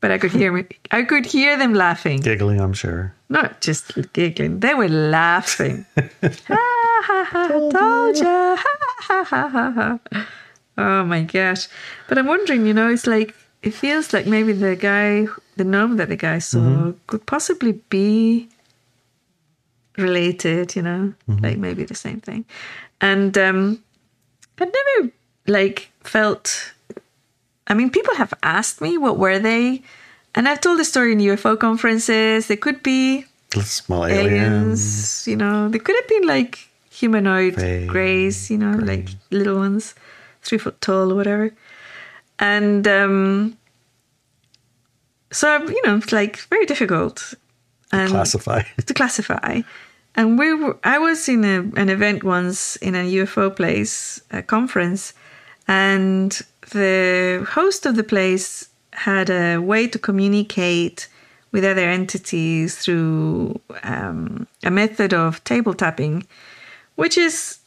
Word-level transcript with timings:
But 0.00 0.10
I 0.10 0.18
could 0.18 0.32
hear 0.32 0.52
me. 0.52 0.66
I 0.90 1.02
could 1.02 1.24
hear 1.24 1.56
them 1.56 1.72
laughing. 1.72 2.20
Giggling, 2.20 2.60
I'm 2.60 2.74
sure. 2.74 3.14
Not 3.30 3.62
just 3.62 3.96
giggling. 4.12 4.60
They 4.60 4.74
were 4.74 4.88
laughing. 4.88 5.86
ha 5.96 7.00
ha 7.08 7.24
ha! 7.24 7.48
Told 7.48 8.18
ya! 8.18 8.56
Ha 8.56 8.76
ha 9.00 9.24
ha 9.24 9.48
ha 9.48 9.72
ha! 9.72 10.28
Oh 10.76 11.04
my 11.04 11.22
gosh! 11.22 11.68
But 12.06 12.18
I'm 12.18 12.26
wondering, 12.26 12.66
you 12.66 12.74
know, 12.74 12.90
it's 12.90 13.06
like 13.06 13.34
it 13.62 13.72
feels 13.72 14.12
like 14.12 14.26
maybe 14.26 14.52
the 14.52 14.76
guy, 14.76 15.26
the 15.56 15.64
gnome 15.64 15.96
that 15.96 16.10
the 16.10 16.16
guy 16.16 16.38
saw, 16.38 16.58
mm-hmm. 16.58 16.90
could 17.06 17.24
possibly 17.24 17.72
be 17.88 18.48
related. 19.96 20.76
You 20.76 20.82
know, 20.82 21.14
like 21.26 21.58
maybe 21.58 21.84
the 21.84 21.94
same 21.94 22.20
thing. 22.20 22.44
And 23.00 23.36
um, 23.38 23.82
I've 24.58 24.72
never 24.72 25.12
like 25.46 25.90
felt. 26.02 26.72
I 27.66 27.74
mean, 27.74 27.90
people 27.90 28.14
have 28.16 28.34
asked 28.42 28.80
me 28.80 28.98
what 28.98 29.16
were 29.18 29.38
they, 29.38 29.82
and 30.34 30.48
I've 30.48 30.60
told 30.60 30.78
the 30.78 30.84
story 30.84 31.12
in 31.12 31.18
UFO 31.18 31.58
conferences. 31.58 32.46
They 32.46 32.56
could 32.56 32.82
be 32.82 33.24
Small 33.62 34.04
aliens. 34.06 34.30
aliens. 34.30 35.28
You 35.28 35.36
know, 35.36 35.68
they 35.68 35.78
could 35.78 35.96
have 35.96 36.08
been 36.08 36.26
like 36.26 36.68
humanoid 36.90 37.56
greys, 37.88 38.50
you 38.50 38.58
know, 38.58 38.76
like 38.78 39.08
little 39.30 39.56
ones, 39.56 39.94
three 40.42 40.58
foot 40.58 40.80
tall 40.80 41.12
or 41.12 41.14
whatever. 41.14 41.50
And 42.38 42.86
um, 42.86 43.56
so, 45.30 45.62
you 45.68 45.82
know, 45.84 45.96
it's 45.96 46.12
like 46.12 46.36
very 46.50 46.66
difficult 46.66 47.34
and 47.92 48.10
Classify. 48.10 48.62
to 48.86 48.94
classify. 48.94 49.60
And 50.16 50.38
we 50.38 50.54
were, 50.54 50.76
I 50.84 50.98
was 50.98 51.28
in 51.28 51.44
a, 51.44 51.60
an 51.80 51.88
event 51.88 52.22
once 52.22 52.76
in 52.76 52.94
a 52.94 53.04
UFO 53.04 53.54
place, 53.54 54.20
a 54.30 54.42
conference, 54.42 55.12
and 55.66 56.40
the 56.70 57.46
host 57.50 57.86
of 57.86 57.96
the 57.96 58.04
place 58.04 58.68
had 58.92 59.28
a 59.28 59.58
way 59.58 59.88
to 59.88 59.98
communicate 59.98 61.08
with 61.50 61.64
other 61.64 61.88
entities 61.88 62.76
through 62.76 63.60
um, 63.82 64.46
a 64.62 64.70
method 64.70 65.12
of 65.12 65.42
table 65.44 65.74
tapping, 65.74 66.26
which 66.96 67.16
is 67.18 67.58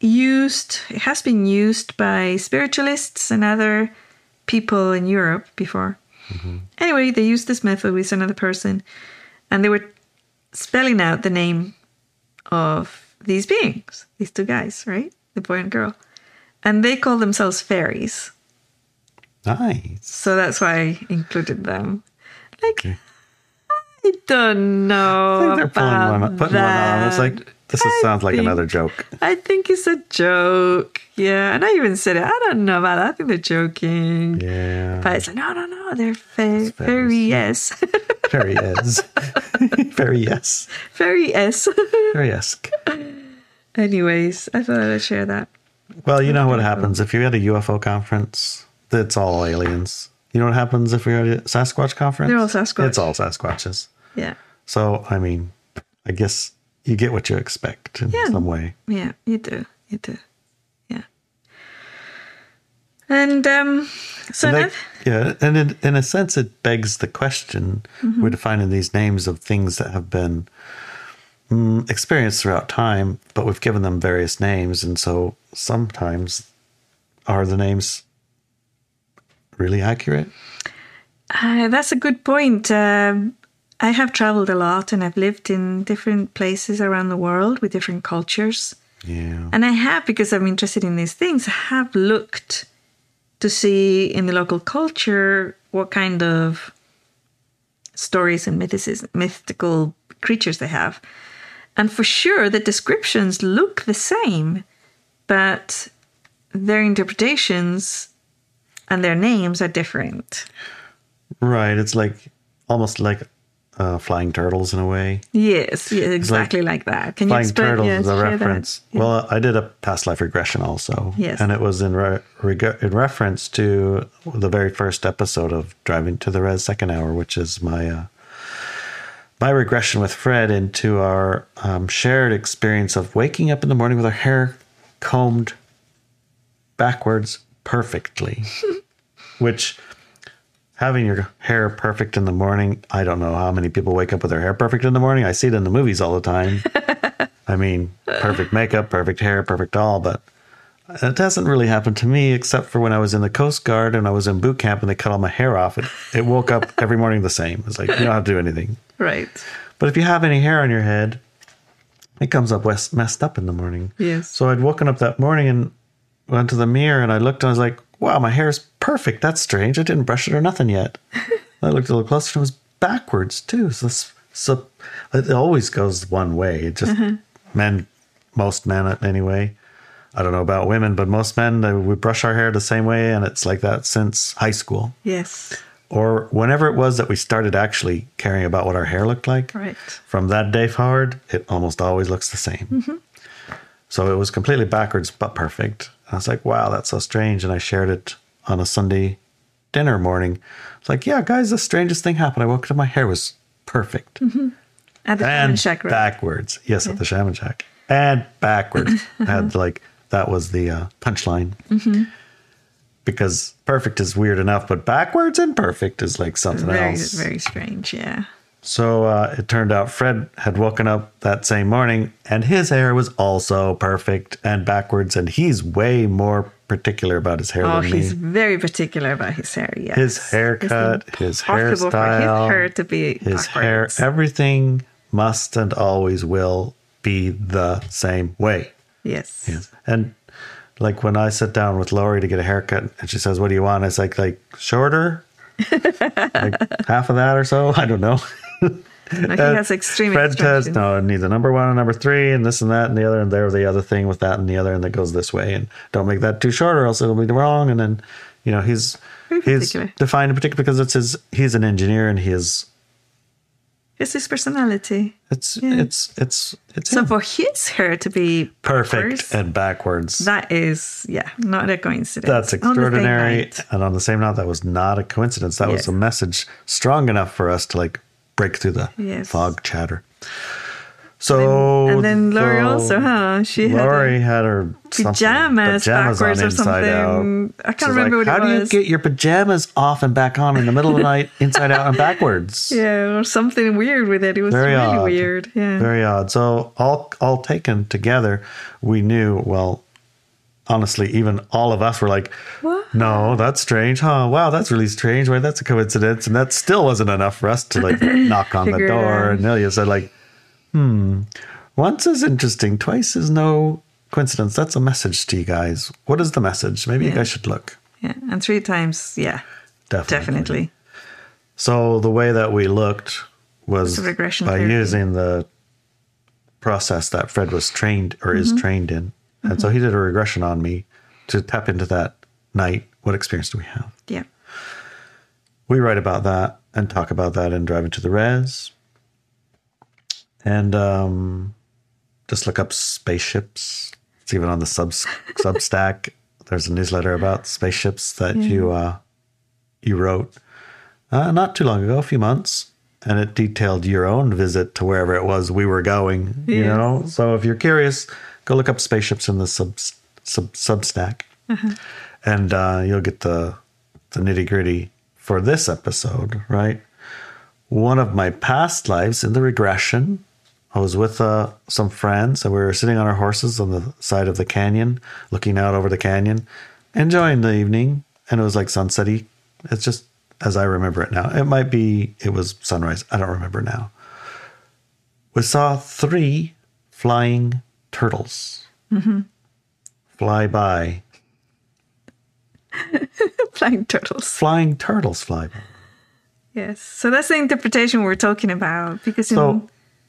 used, 0.00 0.78
it 0.90 0.98
has 0.98 1.22
been 1.22 1.46
used 1.46 1.96
by 1.96 2.36
spiritualists 2.36 3.30
and 3.30 3.42
other 3.44 3.90
people 4.46 4.92
in 4.92 5.06
Europe 5.06 5.46
before. 5.56 5.98
Anyway, 6.78 7.10
they 7.10 7.24
used 7.24 7.48
this 7.48 7.64
method 7.64 7.94
with 7.94 8.12
another 8.12 8.34
person, 8.34 8.82
and 9.50 9.64
they 9.64 9.68
were 9.68 9.84
spelling 10.52 11.00
out 11.00 11.22
the 11.22 11.30
name 11.30 11.74
of 12.50 13.14
these 13.24 13.46
beings, 13.46 14.06
these 14.18 14.30
two 14.30 14.44
guys, 14.44 14.84
right? 14.86 15.12
The 15.34 15.40
boy 15.40 15.58
and 15.58 15.70
girl. 15.70 15.94
And 16.62 16.84
they 16.84 16.96
call 16.96 17.18
themselves 17.18 17.60
fairies. 17.60 18.32
Nice. 19.44 19.98
So 20.02 20.36
that's 20.36 20.60
why 20.60 20.74
I 20.74 20.98
included 21.08 21.64
them. 21.64 22.02
Like, 22.62 22.86
I 24.04 24.12
don't 24.26 24.88
know. 24.88 25.36
I 25.36 25.46
think 25.46 25.56
they're 25.56 25.68
pulling 25.68 25.92
about 25.94 26.20
one, 26.20 26.38
putting 26.38 26.56
one 26.56 26.64
on. 26.64 27.08
It's 27.08 27.18
like 27.18 27.54
this 27.68 27.84
is, 27.84 27.92
sounds 28.02 28.22
like 28.22 28.34
think- 28.34 28.46
another 28.46 28.66
joke. 28.66 29.06
I 29.20 29.34
think 29.34 29.68
it's 29.70 29.86
a 29.86 29.96
joke. 30.10 31.00
Yeah. 31.16 31.54
And 31.54 31.64
I 31.64 31.70
even 31.72 31.96
said 31.96 32.16
it. 32.16 32.22
I 32.24 32.30
don't 32.44 32.64
know 32.64 32.78
about 32.78 32.96
that. 32.96 33.06
I 33.08 33.12
think 33.12 33.28
they're 33.28 33.38
joking. 33.38 34.40
Yeah. 34.40 35.00
But 35.02 35.16
it's 35.16 35.26
like, 35.26 35.36
no, 35.36 35.52
no, 35.52 35.66
no. 35.66 35.94
They're 35.94 36.14
fa- 36.14 36.42
It's 36.66 36.70
fairies. 36.70 36.78
fairy, 36.78 37.16
yes. 37.28 37.72
Very 38.30 38.54
is. 38.54 39.02
Very 39.96 40.18
yes. 40.18 40.68
fairy, 40.92 41.30
yes. 41.30 41.68
Very 42.12 42.30
esque. 42.32 42.70
Anyways, 43.74 44.48
I 44.54 44.62
thought 44.62 44.80
I'd 44.80 45.02
share 45.02 45.26
that. 45.26 45.48
Well, 46.04 46.22
you 46.22 46.32
know 46.32 46.46
what 46.48 46.60
happens 46.60 47.00
if 47.00 47.12
you're 47.12 47.24
at 47.24 47.34
a 47.34 47.38
UFO 47.38 47.80
conference? 47.80 48.64
It's 48.92 49.16
all 49.16 49.44
aliens. 49.44 50.10
You 50.32 50.40
know 50.40 50.46
what 50.46 50.54
happens 50.54 50.92
if 50.92 51.06
you're 51.06 51.20
at 51.20 51.38
a 51.38 51.40
Sasquatch 51.42 51.96
conference? 51.96 52.30
They're 52.30 52.38
all 52.38 52.48
Sasquatch. 52.48 52.88
It's 52.88 52.98
all 52.98 53.12
Sasquatches. 53.14 53.88
Yeah. 54.14 54.34
So, 54.66 55.04
I 55.10 55.18
mean, 55.18 55.52
I 56.06 56.12
guess 56.12 56.52
you 56.86 56.96
get 56.96 57.12
what 57.12 57.28
you 57.28 57.36
expect 57.36 58.00
in 58.02 58.10
Yeah. 58.10 58.26
some 58.30 58.46
way. 58.46 58.74
Yeah, 58.88 59.12
you 59.26 59.38
do. 59.38 59.66
You 59.88 59.98
do. 59.98 60.16
Yeah. 60.88 61.02
And 63.08 63.46
um 63.46 63.88
so 64.32 64.48
And 64.48 64.56
they- 64.70 65.10
yeah, 65.10 65.34
and 65.40 65.56
in, 65.56 65.76
in 65.82 65.94
a 65.96 66.02
sense, 66.02 66.36
it 66.36 66.62
begs 66.62 66.96
the 66.98 67.06
question 67.06 67.82
Mm-hmm. 68.00 68.20
we're 68.22 68.30
defining 68.30 68.70
these 68.70 68.92
names 68.92 69.28
of 69.28 69.38
things 69.38 69.76
that 69.78 69.90
have 69.92 70.10
been 70.10 70.48
mm, 71.50 71.88
experienced 71.88 72.42
throughout 72.42 72.68
time, 72.68 73.18
but 73.34 73.46
we've 73.46 73.60
given 73.60 73.82
them 73.82 74.00
various 74.00 74.40
names. 74.40 74.82
And 74.82 74.98
so 74.98 75.36
sometimes 75.54 76.50
are 77.26 77.46
the 77.46 77.56
names 77.56 78.02
really 79.58 79.80
accurate? 79.80 80.28
uh, 81.42 81.68
that's 81.68 81.92
a 81.92 81.96
good 81.96 82.24
point. 82.24 82.70
Um, 82.70 83.34
I 83.80 83.90
have 83.90 84.12
traveled 84.12 84.48
a 84.48 84.54
lot 84.54 84.92
and 84.92 85.04
I've 85.04 85.16
lived 85.16 85.50
in 85.50 85.84
different 85.84 86.34
places 86.34 86.80
around 86.80 87.08
the 87.08 87.16
world 87.16 87.60
with 87.60 87.72
different 87.72 88.04
cultures. 88.04 88.74
Yeah. 89.04 89.50
And 89.52 89.64
I 89.64 89.70
have, 89.70 90.06
because 90.06 90.32
I'm 90.32 90.46
interested 90.46 90.82
in 90.82 90.96
these 90.96 91.12
things, 91.12 91.46
have 91.46 91.94
looked 91.94 92.64
to 93.40 93.50
see 93.50 94.06
in 94.06 94.26
the 94.26 94.32
local 94.32 94.58
culture 94.58 95.56
what 95.70 95.90
kind 95.90 96.22
of 96.22 96.72
stories 97.94 98.46
and 98.46 98.60
mythicism, 98.60 99.14
mythical 99.14 99.94
creatures 100.22 100.58
they 100.58 100.68
have. 100.68 101.00
And 101.76 101.92
for 101.92 102.04
sure, 102.04 102.48
the 102.48 102.60
descriptions 102.60 103.42
look 103.42 103.82
the 103.82 103.94
same, 103.94 104.64
but 105.26 105.88
their 106.52 106.82
interpretations 106.82 108.08
and 108.88 109.04
their 109.04 109.14
names 109.14 109.60
are 109.60 109.68
different. 109.68 110.46
Right. 111.40 111.76
It's 111.76 111.94
like 111.94 112.14
almost 112.68 112.98
like 113.00 113.20
uh, 113.78 113.98
flying 113.98 114.32
turtles 114.32 114.72
in 114.72 114.78
a 114.78 114.86
way. 114.86 115.20
Yes, 115.32 115.92
yeah, 115.92 116.04
exactly 116.04 116.62
like, 116.62 116.84
that. 116.84 117.16
Can 117.16 117.28
you 117.28 117.32
Flying 117.32 117.44
explain? 117.44 117.68
turtles 117.68 117.86
yes, 117.86 118.00
is 118.02 118.08
a 118.08 118.22
reference. 118.22 118.80
Yeah. 118.92 119.00
Well, 119.00 119.26
I 119.30 119.38
did 119.38 119.56
a 119.56 119.62
past 119.82 120.06
life 120.06 120.20
regression 120.20 120.62
also. 120.62 121.12
Yes. 121.16 121.40
And 121.40 121.52
it 121.52 121.60
was 121.60 121.82
in, 121.82 121.94
re- 121.94 122.20
reg- 122.42 122.78
in 122.80 122.90
reference 122.90 123.48
to 123.50 124.08
the 124.34 124.48
very 124.48 124.70
first 124.70 125.04
episode 125.04 125.52
of 125.52 125.74
Driving 125.84 126.16
to 126.18 126.30
the 126.30 126.42
Res 126.42 126.64
Second 126.64 126.90
Hour, 126.90 127.12
which 127.12 127.36
is 127.36 127.62
my 127.62 127.88
uh, 127.88 128.06
my 129.38 129.50
regression 129.50 130.00
with 130.00 130.14
Fred 130.14 130.50
into 130.50 130.98
our 130.98 131.46
um, 131.58 131.88
shared 131.88 132.32
experience 132.32 132.96
of 132.96 133.14
waking 133.14 133.50
up 133.50 133.62
in 133.62 133.68
the 133.68 133.74
morning 133.74 133.98
with 133.98 134.06
our 134.06 134.10
hair 134.10 134.56
combed 135.00 135.52
backwards 136.78 137.40
perfectly, 137.62 138.44
which 139.38 139.78
having 140.76 141.06
your 141.06 141.28
hair 141.38 141.68
perfect 141.68 142.16
in 142.16 142.24
the 142.24 142.32
morning, 142.32 142.84
I 142.90 143.02
don't 143.02 143.18
know 143.18 143.34
how 143.34 143.50
many 143.50 143.68
people 143.68 143.94
wake 143.94 144.12
up 144.12 144.22
with 144.22 144.30
their 144.30 144.40
hair 144.40 144.54
perfect 144.54 144.84
in 144.84 144.92
the 144.92 145.00
morning. 145.00 145.24
I 145.24 145.32
see 145.32 145.48
it 145.48 145.54
in 145.54 145.64
the 145.64 145.70
movies 145.70 146.00
all 146.00 146.14
the 146.14 146.20
time. 146.20 146.62
I 147.48 147.56
mean, 147.56 147.92
perfect 148.06 148.52
makeup, 148.52 148.90
perfect 148.90 149.20
hair, 149.20 149.42
perfect 149.42 149.76
all, 149.76 150.00
but 150.00 150.20
it 150.88 151.18
hasn't 151.18 151.46
really 151.46 151.66
happened 151.66 151.96
to 151.98 152.06
me 152.06 152.32
except 152.32 152.66
for 152.66 152.80
when 152.80 152.92
I 152.92 152.98
was 152.98 153.14
in 153.14 153.22
the 153.22 153.30
Coast 153.30 153.64
Guard 153.64 153.94
and 153.94 154.06
I 154.06 154.10
was 154.10 154.26
in 154.26 154.40
boot 154.40 154.58
camp 154.58 154.82
and 154.82 154.90
they 154.90 154.94
cut 154.94 155.12
all 155.12 155.18
my 155.18 155.28
hair 155.28 155.56
off. 155.56 155.78
It, 155.78 155.86
it 156.14 156.26
woke 156.26 156.50
up 156.50 156.70
every 156.78 156.96
morning 156.96 157.22
the 157.22 157.30
same. 157.30 157.64
It's 157.66 157.78
like, 157.78 157.88
you 157.88 158.04
don't 158.04 158.14
have 158.14 158.24
to 158.24 158.32
do 158.32 158.38
anything. 158.38 158.76
right. 158.98 159.28
But 159.78 159.90
if 159.90 159.96
you 159.96 160.02
have 160.04 160.24
any 160.24 160.40
hair 160.40 160.62
on 160.62 160.70
your 160.70 160.80
head, 160.80 161.20
it 162.20 162.30
comes 162.30 162.50
up 162.50 162.64
messed 162.64 163.22
up 163.22 163.36
in 163.36 163.44
the 163.44 163.52
morning. 163.52 163.92
Yes. 163.98 164.30
So 164.30 164.48
I'd 164.48 164.60
woken 164.60 164.88
up 164.88 164.98
that 164.98 165.18
morning 165.18 165.48
and 165.48 165.70
went 166.28 166.48
to 166.50 166.56
the 166.56 166.66
mirror 166.66 167.02
and 167.02 167.12
I 167.12 167.18
looked 167.18 167.42
and 167.42 167.48
I 167.48 167.52
was 167.52 167.58
like, 167.58 167.78
wow, 168.00 168.18
my 168.18 168.30
hair 168.30 168.48
is 168.48 168.60
perfect. 168.80 169.22
That's 169.22 169.40
strange. 169.40 169.78
I 169.78 169.82
didn't 169.82 170.04
brush 170.04 170.28
it 170.28 170.34
or 170.34 170.40
nothing 170.40 170.68
yet. 170.68 170.98
I 171.62 171.70
looked 171.70 171.88
a 171.88 171.94
little 171.94 172.06
closer 172.06 172.38
and 172.38 172.40
it 172.40 172.50
was 172.50 172.50
backwards 172.80 173.40
too. 173.40 173.70
So, 173.70 173.88
so 174.32 174.66
it 175.14 175.30
always 175.30 175.70
goes 175.70 176.10
one 176.10 176.36
way. 176.36 176.60
It 176.62 176.76
just 176.76 176.92
mm-hmm. 176.94 177.16
men, 177.58 177.86
most 178.34 178.66
men 178.66 178.86
uh, 178.86 178.98
anyway. 179.02 179.56
I 180.14 180.22
don't 180.22 180.32
know 180.32 180.42
about 180.42 180.68
women, 180.68 180.94
but 180.94 181.08
most 181.08 181.36
men, 181.36 181.60
they, 181.60 181.72
we 181.72 181.94
brush 181.94 182.24
our 182.24 182.34
hair 182.34 182.50
the 182.50 182.60
same 182.60 182.84
way 182.86 183.12
and 183.12 183.24
it's 183.24 183.44
like 183.44 183.60
that 183.60 183.84
since 183.86 184.32
high 184.34 184.50
school 184.50 184.94
Yes. 185.04 185.54
or 185.90 186.28
whenever 186.30 186.68
it 186.68 186.74
was 186.74 186.96
that 186.96 187.08
we 187.08 187.16
started 187.16 187.54
actually 187.54 188.06
caring 188.16 188.44
about 188.44 188.66
what 188.66 188.76
our 188.76 188.84
hair 188.86 189.06
looked 189.06 189.26
like. 189.26 189.54
Right. 189.54 189.76
From 189.76 190.28
that 190.28 190.52
day 190.52 190.68
forward, 190.68 191.20
it 191.30 191.44
almost 191.48 191.82
always 191.82 192.08
looks 192.08 192.30
the 192.30 192.36
same. 192.36 192.66
Mm-hmm. 192.70 192.96
So 193.88 194.12
it 194.12 194.16
was 194.16 194.30
completely 194.30 194.64
backwards 194.64 195.10
but 195.10 195.34
perfect. 195.34 195.90
I 196.10 196.16
was 196.16 196.28
like, 196.28 196.44
wow, 196.44 196.70
that's 196.70 196.90
so 196.90 196.98
strange. 196.98 197.42
And 197.44 197.52
I 197.52 197.58
shared 197.58 197.88
it 197.90 198.14
on 198.46 198.60
a 198.60 198.66
Sunday 198.66 199.18
dinner 199.72 199.98
morning. 199.98 200.38
It's 200.80 200.88
like, 200.88 201.06
yeah, 201.06 201.20
guys, 201.22 201.50
the 201.50 201.58
strangest 201.58 202.04
thing 202.04 202.14
happened. 202.16 202.42
I 202.44 202.46
woke 202.46 202.70
up, 202.70 202.76
my 202.76 202.84
hair 202.84 203.06
was 203.06 203.34
perfect. 203.66 204.20
At 205.04 205.18
the 205.18 205.24
and 205.26 205.50
and 205.50 205.58
shack, 205.58 205.84
right? 205.84 205.90
backwards. 205.90 206.58
Yes, 206.64 206.86
at 206.86 206.98
the 206.98 207.04
Shaman 207.04 207.34
Shack. 207.34 207.64
And 207.88 208.24
backwards. 208.40 209.02
Had 209.18 209.54
like, 209.54 209.82
that 210.10 210.28
was 210.30 210.52
the 210.52 210.70
uh, 210.70 210.86
punchline. 211.00 211.52
because 213.04 213.54
perfect 213.66 214.00
is 214.00 214.16
weird 214.16 214.38
enough, 214.38 214.66
but 214.68 214.84
backwards 214.84 215.38
and 215.38 215.56
perfect 215.56 216.02
is 216.02 216.18
like 216.18 216.36
something 216.36 216.66
Very, 216.66 216.90
else. 216.92 217.12
very 217.12 217.38
strange. 217.38 217.92
Yeah. 217.94 218.24
So 218.66 219.04
uh, 219.04 219.34
it 219.38 219.46
turned 219.48 219.70
out 219.70 219.90
Fred 219.90 220.28
had 220.38 220.58
woken 220.58 220.88
up 220.88 221.18
that 221.20 221.46
same 221.46 221.68
morning 221.68 222.12
and 222.28 222.44
his 222.44 222.70
hair 222.70 222.94
was 222.94 223.08
also 223.10 223.76
perfect 223.76 224.38
and 224.42 224.64
backwards, 224.66 225.14
and 225.16 225.28
he's 225.28 225.62
way 225.62 226.06
more 226.06 226.50
particular 226.66 227.16
about 227.16 227.38
his 227.38 227.52
hair 227.52 227.64
Oh, 227.64 227.80
he's 227.80 228.12
me. 228.12 228.28
very 228.32 228.58
particular 228.58 229.12
about 229.12 229.34
his 229.34 229.54
hair. 229.54 229.72
Yes. 229.76 229.96
His 229.96 230.30
haircut, 230.32 231.16
his 231.16 231.42
hairstyle, 231.42 232.42
his 232.46 232.50
hair 232.50 232.68
to 232.70 232.82
be 232.84 233.18
his 233.18 233.46
hair, 233.46 233.82
backwards. 233.84 234.00
everything 234.00 234.82
must 235.12 235.56
and 235.56 235.72
always 235.72 236.24
will 236.24 236.74
be 237.02 237.30
the 237.30 237.80
same 237.88 238.34
way. 238.38 238.72
Yes. 239.04 239.46
Yes. 239.48 239.70
And 239.86 240.12
like 240.80 241.04
when 241.04 241.16
I 241.16 241.28
sit 241.28 241.52
down 241.52 241.78
with 241.78 241.92
Lori 241.92 242.20
to 242.20 242.26
get 242.26 242.40
a 242.40 242.42
haircut 242.42 242.90
and 242.98 243.08
she 243.08 243.18
says, 243.20 243.38
What 243.38 243.46
do 243.48 243.54
you 243.54 243.62
want? 243.62 243.84
It's 243.84 243.96
like 243.98 244.18
like 244.18 244.40
shorter? 244.58 245.24
like 245.70 246.54
half 246.88 247.08
of 247.10 247.16
that 247.16 247.36
or 247.36 247.44
so? 247.44 247.72
I 247.76 247.86
don't 247.86 248.00
know. 248.00 248.18
Now 248.62 248.70
he 249.50 249.54
has 249.54 249.70
extreme 249.70 250.12
Fred 250.12 250.36
says. 250.36 250.66
No, 250.68 250.96
it 250.98 251.04
needs 251.04 251.22
a 251.22 251.28
number 251.28 251.52
one 251.52 251.68
and 251.68 251.76
number 251.76 251.92
three 251.92 252.32
and 252.32 252.44
this 252.44 252.60
and 252.60 252.70
that 252.72 252.88
and 252.88 252.98
the 252.98 253.04
other 253.04 253.20
and 253.20 253.30
there 253.30 253.48
the 253.52 253.64
other 253.64 253.80
thing 253.82 254.08
with 254.08 254.18
that 254.18 254.38
and 254.40 254.48
the 254.48 254.56
other 254.56 254.72
and 254.74 254.82
that 254.82 254.90
goes 254.90 255.12
this 255.12 255.32
way 255.32 255.54
and 255.54 255.68
don't 255.92 256.06
make 256.08 256.20
that 256.20 256.40
too 256.40 256.50
short 256.50 256.76
or 256.76 256.86
else 256.86 257.00
it'll 257.00 257.14
be 257.14 257.26
wrong. 257.32 257.70
And 257.70 257.78
then, 257.78 258.00
you 258.42 258.50
know, 258.50 258.60
he's 258.62 258.98
Very 259.28 259.42
he's 259.42 259.72
defined 259.96 260.30
in 260.30 260.34
particular 260.34 260.56
because 260.62 260.80
it's 260.80 260.94
his 260.94 261.16
he's 261.30 261.54
an 261.54 261.62
engineer 261.62 262.08
and 262.08 262.18
he 262.18 262.32
is 262.32 262.66
It's 263.98 264.12
his 264.12 264.26
personality. 264.26 265.16
it's 265.30 265.56
Yeah. 265.62 265.82
it's 265.82 266.12
it's 266.18 266.56
it's 266.74 266.90
So 266.90 267.00
him. 267.00 267.06
for 267.06 267.20
his 267.20 267.68
hair 267.68 267.96
to 267.96 268.10
be 268.10 268.50
perfect 268.62 268.92
backwards, 268.92 269.32
and 269.34 269.54
backwards. 269.54 270.18
that 270.18 270.50
is, 270.50 271.06
yeah, 271.08 271.30
not 271.38 271.70
a 271.70 271.78
coincidence. 271.78 272.28
That's 272.28 272.52
On 272.54 272.58
the 272.60 272.66
extraordinary. 272.70 273.36
night. 273.36 273.60
And 273.70 273.84
on 273.84 273.92
the 273.92 274.00
same 274.00 274.18
note, 274.18 274.34
that 274.34 274.48
was 274.48 274.64
not 274.64 274.98
a 274.98 275.04
coincidence. 275.04 275.58
That 275.58 275.68
was 275.68 275.86
a 275.86 275.92
message 275.92 276.46
strong 276.66 277.08
enough 277.08 277.32
for 277.32 277.48
us 277.48 277.64
to 277.66 277.76
like 277.78 278.00
break 278.36 278.56
through 278.58 278.72
the 278.72 278.90
Yes. 278.96 279.28
fog 279.28 279.62
chatter. 279.62 280.02
So 281.18 281.88
and 281.88 282.04
then 282.04 282.30
Lori 282.32 282.60
so 282.60 282.68
also, 282.68 283.00
huh? 283.00 283.42
She 283.42 283.70
had 283.70 283.78
Lori 283.80 284.20
had 284.20 284.44
her 284.44 284.68
pajamas, 284.90 285.82
pajamas 285.84 286.18
backwards 286.18 286.42
or 286.42 286.50
something. 286.50 286.84
out. 286.84 287.50
I 287.64 287.72
can't 287.72 287.90
remember 287.92 288.18
like, 288.18 288.26
what 288.26 288.36
it 288.36 288.40
was. 288.42 288.48
How 288.50 288.54
do 288.68 288.76
you 288.76 288.82
get 288.82 288.86
your 288.88 288.98
pajamas 288.98 289.72
off 289.78 290.02
and 290.02 290.12
back 290.14 290.38
on 290.38 290.58
in 290.58 290.66
the 290.66 290.72
middle 290.72 290.90
of 290.90 290.98
the 290.98 291.02
night, 291.14 291.30
inside 291.40 291.70
out 291.70 291.86
and 291.86 291.96
backwards? 291.96 292.70
yeah, 292.74 293.16
or 293.16 293.24
something 293.24 293.76
weird 293.76 294.08
with 294.08 294.22
it. 294.22 294.36
It 294.36 294.42
was 294.42 294.52
Very 294.52 294.72
really 294.72 294.82
odd. 294.98 295.04
weird. 295.04 295.50
Yeah. 295.54 295.78
Very 295.78 296.04
odd. 296.04 296.30
So 296.30 296.72
all 296.76 297.10
all 297.18 297.40
taken 297.40 297.86
together, 297.86 298.42
we 298.82 299.00
knew 299.00 299.42
well. 299.46 299.82
Honestly, 300.68 301.10
even 301.12 301.40
all 301.52 301.72
of 301.72 301.80
us 301.80 302.00
were 302.00 302.08
like, 302.08 302.32
What? 302.60 302.92
"No, 302.92 303.36
that's 303.36 303.60
strange, 303.60 304.00
huh? 304.00 304.28
Wow, 304.30 304.50
that's 304.50 304.72
really 304.72 304.88
strange. 304.88 305.28
Why, 305.28 305.38
that's 305.38 305.60
a 305.60 305.64
coincidence." 305.64 306.26
And 306.26 306.34
that 306.34 306.52
still 306.52 306.84
wasn't 306.84 307.10
enough 307.10 307.36
for 307.38 307.48
us 307.48 307.62
to 307.64 307.80
like 307.80 308.02
knock 308.02 308.54
on 308.54 308.70
the 308.72 308.78
door. 308.86 309.30
And 309.30 309.44
Ilya 309.44 309.70
said, 309.70 309.86
"Like, 309.86 310.12
hmm, 310.72 311.22
once 311.76 312.06
is 312.06 312.22
interesting, 312.24 312.78
twice 312.78 313.14
is 313.14 313.30
no 313.30 313.82
coincidence. 314.10 314.56
That's 314.56 314.74
a 314.74 314.80
message 314.80 315.26
to 315.26 315.36
you 315.36 315.44
guys. 315.44 315.92
What 316.06 316.20
is 316.20 316.32
the 316.32 316.40
message? 316.40 316.86
Maybe 316.88 317.04
you 317.04 317.12
guys 317.12 317.28
should 317.28 317.46
look. 317.46 317.78
yeah. 318.00 318.14
And 318.30 318.42
three 318.42 318.60
times, 318.60 319.14
yeah, 319.16 319.40
Definitely. 319.88 320.18
definitely. 320.18 320.70
So 321.56 322.00
the 322.00 322.10
way 322.10 322.32
that 322.32 322.52
we 322.52 322.66
looked 322.66 323.20
was 323.66 323.98
It's 323.98 324.06
a 324.06 324.10
regression 324.10 324.46
by 324.46 324.58
therapy. 324.58 324.72
using 324.74 325.12
the 325.12 325.46
process 326.60 327.08
that 327.10 327.30
Fred 327.30 327.52
was 327.52 327.70
trained 327.70 328.16
or 328.22 328.32
Mm-hmm. 328.32 328.40
is 328.56 328.60
trained 328.60 328.90
in. 328.90 329.12
And 329.50 329.60
so 329.60 329.68
he 329.68 329.78
did 329.78 329.94
a 329.94 329.98
regression 329.98 330.42
on 330.42 330.62
me 330.62 330.84
to 331.28 331.42
tap 331.42 331.68
into 331.68 331.86
that 331.86 332.16
night. 332.54 332.86
What 333.02 333.14
experience 333.14 333.50
do 333.50 333.58
we 333.58 333.64
have? 333.64 333.92
Yeah. 334.08 334.24
We 335.68 335.80
write 335.80 335.98
about 335.98 336.22
that 336.24 336.60
and 336.74 336.88
talk 336.88 337.10
about 337.10 337.34
that 337.34 337.52
and 337.52 337.66
drive 337.66 337.84
into 337.84 338.00
the 338.00 338.10
Res. 338.10 338.72
And 340.44 340.74
um, 340.74 341.54
just 342.28 342.46
look 342.46 342.58
up 342.58 342.72
spaceships. 342.72 343.92
It's 344.22 344.34
even 344.34 344.48
on 344.48 344.60
the 344.60 344.66
sub 344.66 344.90
Substack. 345.38 346.10
There's 346.46 346.68
a 346.68 346.72
newsletter 346.72 347.14
about 347.14 347.46
spaceships 347.46 348.12
that 348.14 348.36
you 348.36 348.70
uh, 348.70 348.98
you 349.82 349.96
wrote 349.96 350.36
uh, 351.10 351.32
not 351.32 351.56
too 351.56 351.64
long 351.64 351.82
ago, 351.84 351.98
a 351.98 352.02
few 352.02 352.18
months, 352.18 352.72
and 353.02 353.18
it 353.18 353.34
detailed 353.34 353.84
your 353.84 354.04
own 354.04 354.34
visit 354.34 354.74
to 354.76 354.84
wherever 354.84 355.14
it 355.14 355.24
was 355.24 355.50
we 355.50 355.66
were 355.66 355.82
going. 355.82 356.44
You 356.46 356.64
know, 356.64 357.04
so 357.06 357.34
if 357.34 357.44
you're 357.44 357.54
curious, 357.54 358.06
go 358.46 358.54
look 358.56 358.70
up 358.70 358.80
spaceships 358.80 359.28
in 359.28 359.36
the 359.36 359.46
sub, 359.46 359.78
sub 360.24 360.52
Substack, 360.54 361.22
and 362.24 362.54
uh, 362.54 362.82
you'll 362.86 363.02
get 363.02 363.20
the 363.20 363.54
the 364.10 364.20
nitty 364.20 364.48
gritty 364.48 364.90
for 365.16 365.42
this 365.42 365.68
episode. 365.68 366.40
Right, 366.48 366.80
one 367.68 367.98
of 367.98 368.14
my 368.14 368.30
past 368.30 368.88
lives 368.88 369.22
in 369.22 369.34
the 369.34 369.42
regression. 369.42 370.24
I 370.74 370.80
was 370.80 370.96
with 370.96 371.20
uh, 371.20 371.52
some 371.68 371.88
friends, 371.90 372.44
and 372.44 372.52
we 372.52 372.60
were 372.60 372.72
sitting 372.72 372.96
on 372.96 373.06
our 373.06 373.14
horses 373.14 373.60
on 373.60 373.70
the 373.70 373.94
side 374.00 374.28
of 374.28 374.36
the 374.36 374.44
canyon, 374.44 375.00
looking 375.30 375.56
out 375.58 375.74
over 375.74 375.88
the 375.88 375.98
canyon, 375.98 376.46
enjoying 376.94 377.40
the 377.42 377.54
evening. 377.54 378.04
And 378.30 378.40
it 378.40 378.44
was 378.44 378.56
like 378.56 378.66
sunsetty. 378.66 379.24
It's 379.70 379.84
just 379.84 380.04
as 380.40 380.56
I 380.56 380.64
remember 380.64 381.02
it 381.02 381.12
now. 381.12 381.30
It 381.30 381.44
might 381.44 381.70
be 381.70 382.14
it 382.20 382.30
was 382.30 382.56
sunrise. 382.60 383.04
I 383.10 383.18
don't 383.18 383.30
remember 383.30 383.62
now. 383.62 383.90
We 385.34 385.42
saw 385.42 385.76
three 385.76 386.54
flying 386.90 387.62
turtles 387.96 388.66
mm-hmm. 388.92 389.20
fly 390.18 390.46
by. 390.46 391.02
Flying 393.52 393.86
turtles. 393.86 394.28
Flying 394.28 394.76
turtles 394.76 395.22
fly 395.22 395.46
by. 395.46 395.60
Yes. 396.52 396.78
So 396.78 397.10
that's 397.10 397.28
the 397.28 397.36
interpretation 397.36 398.02
we're 398.02 398.14
talking 398.14 398.50
about 398.50 399.02
because 399.02 399.30
in, 399.30 399.36
So, 399.36 399.68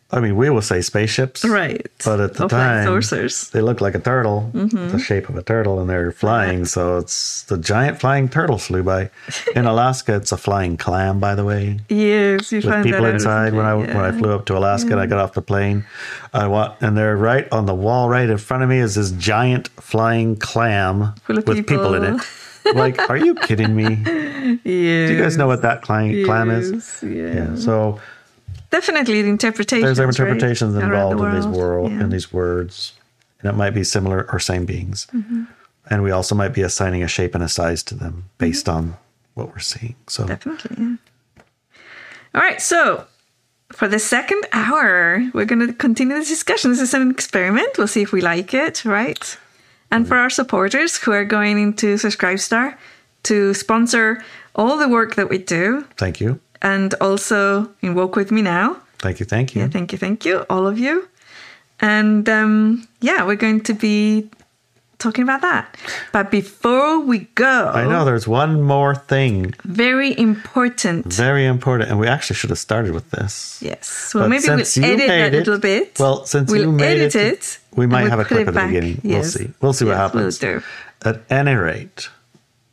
I 0.09 0.21
mean, 0.21 0.37
we 0.37 0.49
will 0.49 0.61
say 0.61 0.79
spaceships, 0.81 1.43
right. 1.43 1.85
But 2.05 2.21
at 2.21 2.35
the 2.35 2.47
time, 2.47 2.85
saucers. 2.85 3.49
they 3.49 3.59
look 3.59 3.81
like 3.81 3.93
a 3.93 3.99
turtle, 3.99 4.49
mm-hmm. 4.53 4.87
the 4.87 4.99
shape 4.99 5.27
of 5.27 5.35
a 5.35 5.43
turtle, 5.43 5.81
and 5.81 5.89
they're 5.89 6.13
flying. 6.13 6.63
So 6.63 6.97
it's 6.97 7.43
the 7.43 7.57
giant 7.57 7.99
flying 7.99 8.29
turtle 8.29 8.57
flew 8.57 8.83
by. 8.83 9.09
In 9.53 9.65
Alaska, 9.73 10.15
it's 10.15 10.31
a 10.31 10.37
flying 10.37 10.77
clam, 10.77 11.19
by 11.19 11.35
the 11.35 11.43
way, 11.43 11.79
Yes, 11.89 12.53
you 12.53 12.59
with 12.59 12.65
find 12.65 12.85
people 12.85 13.03
inside. 13.03 13.53
When 13.53 13.65
I 13.65 13.77
isn't 13.77 13.93
when 13.93 14.05
I 14.05 14.17
flew 14.17 14.31
up 14.31 14.45
to 14.45 14.57
Alaska, 14.57 14.91
and 14.93 15.01
I 15.01 15.07
got 15.07 15.19
off 15.19 15.33
the 15.33 15.41
plane, 15.41 15.85
I 16.33 16.47
want 16.47 16.81
and 16.81 16.97
they're 16.97 17.17
right 17.17 17.51
on 17.51 17.65
the 17.65 17.75
wall, 17.75 18.07
right 18.07 18.29
in 18.29 18.37
front 18.37 18.63
of 18.63 18.69
me, 18.69 18.77
is 18.77 18.95
this 18.95 19.11
giant 19.11 19.67
flying 19.81 20.37
clam 20.37 21.15
with 21.27 21.67
people 21.67 21.93
in 21.95 22.15
it. 22.15 22.21
Like, 22.75 23.09
are 23.09 23.15
you 23.15 23.33
kidding 23.33 23.77
me? 23.77 23.83
Yeah. 23.85 24.57
Do 25.07 25.13
you 25.13 25.21
guys 25.21 25.37
know 25.37 25.47
what 25.47 25.61
that 25.61 25.83
clam, 25.83 26.25
clam 26.25 26.49
is? 26.49 26.71
Yes, 26.71 27.01
Yeah. 27.01 27.33
Yeah. 27.33 27.55
So 27.55 28.01
Definitely 28.69 29.21
the 29.21 29.29
interpretations. 29.29 29.97
there's 29.97 29.99
right? 29.99 30.09
interpretations 30.09 30.75
Around 30.75 30.83
involved 30.91 31.19
the 31.19 31.25
in 31.25 31.35
these 31.35 31.47
world. 31.47 31.91
Yeah. 31.91 32.01
in 32.01 32.09
these 32.09 32.33
words 32.33 32.93
and 33.41 33.49
it 33.51 33.55
might 33.55 33.71
be 33.73 33.83
similar 33.83 34.27
or 34.31 34.39
same 34.39 34.65
beings 34.65 35.07
Mm-hmm. 35.13 35.43
and 35.89 36.03
we 36.03 36.11
also 36.11 36.35
might 36.35 36.53
be 36.53 36.61
assigning 36.63 37.03
a 37.03 37.07
shape 37.07 37.33
and 37.35 37.43
a 37.43 37.47
size 37.49 37.83
to 37.83 37.95
them 37.95 38.25
based 38.37 38.65
Mm-hmm. 38.65 38.77
on 38.91 38.97
what 39.35 39.47
we're 39.49 39.59
seeing 39.59 39.95
so 40.07 40.25
Definitely, 40.25 40.75
yeah. 40.79 40.95
All 42.35 42.41
right, 42.41 42.61
so 42.61 43.05
for 43.71 43.87
the 43.87 43.99
second 43.99 44.45
hour, 44.53 45.27
we're 45.33 45.45
going 45.45 45.65
to 45.67 45.73
continue 45.73 46.17
the 46.17 46.23
discussion. 46.25 46.71
This 46.71 46.81
is 46.81 46.93
an 46.93 47.09
experiment. 47.11 47.77
We'll 47.77 47.87
see 47.87 48.01
if 48.01 48.11
we 48.11 48.21
like 48.21 48.53
it, 48.53 48.85
right? 48.85 49.37
And 49.91 50.07
for 50.07 50.17
our 50.17 50.29
supporters 50.29 50.97
who 50.97 51.11
are 51.13 51.25
going 51.25 51.57
into 51.59 51.95
Subscribestar 51.95 52.75
to 53.23 53.53
sponsor 53.53 54.23
all 54.55 54.77
the 54.77 54.87
work 54.87 55.15
that 55.15 55.29
we 55.29 55.37
do 55.37 55.85
thank 55.97 56.19
you 56.21 56.39
and 56.61 56.93
also 57.01 57.69
in 57.81 57.93
Walk 57.95 58.15
With 58.15 58.31
Me 58.31 58.41
Now. 58.41 58.77
thank 58.99 59.19
you 59.19 59.25
thank 59.25 59.55
you 59.55 59.61
Yeah, 59.61 59.69
thank 59.69 59.91
you, 59.91 59.97
thank 59.97 60.25
you, 60.25 60.45
all 60.49 60.65
of 60.67 60.77
you. 60.79 61.07
And 61.79 62.27
um, 62.29 62.87
yeah, 63.01 63.23
we're 63.25 63.35
going 63.35 63.61
to 63.61 63.73
be 63.73 64.29
talking 64.97 65.21
about 65.23 65.41
that. 65.41 65.77
But 66.11 66.31
before 66.31 66.99
we 67.01 67.19
go, 67.35 67.71
i 67.75 67.85
know 67.85 68.03
there's 68.03 68.27
one 68.27 68.61
more 68.63 68.95
thing 68.95 69.53
very 69.63 70.17
important. 70.17 71.05
very 71.13 71.45
important 71.45 71.91
and 71.91 71.99
we 71.99 72.07
actually 72.07 72.35
should 72.35 72.49
have 72.49 72.57
started 72.59 72.91
with 72.93 73.11
this 73.11 73.59
Yes. 73.61 74.11
Well, 74.15 74.23
But 74.23 74.29
maybe 74.29 74.47
we'll 74.47 74.59
edit 74.59 75.07
that 75.07 75.33
a 75.33 75.37
little 75.37 75.59
bit. 75.59 75.99
well 75.99 76.25
since 76.25 76.51
we'll 76.51 76.61
you 76.63 76.71
made 76.71 76.97
edit 76.99 77.15
it, 77.15 77.33
it. 77.33 77.59
we 77.75 77.85
might 77.85 78.01
we'll 78.03 78.09
have 78.09 78.19
a 78.19 78.25
clip 78.25 78.47
at 78.47 78.53
the 78.55 78.65
beginning 78.65 78.99
we'll 79.03 79.23
see 79.23 79.51
we'll 79.61 79.73
see 79.73 79.85
what 79.85 79.97
happens 79.97 80.41
We'll 80.41 80.59
do. 80.59 80.65
at 81.05 81.21
any 81.29 81.53
rate 81.53 82.09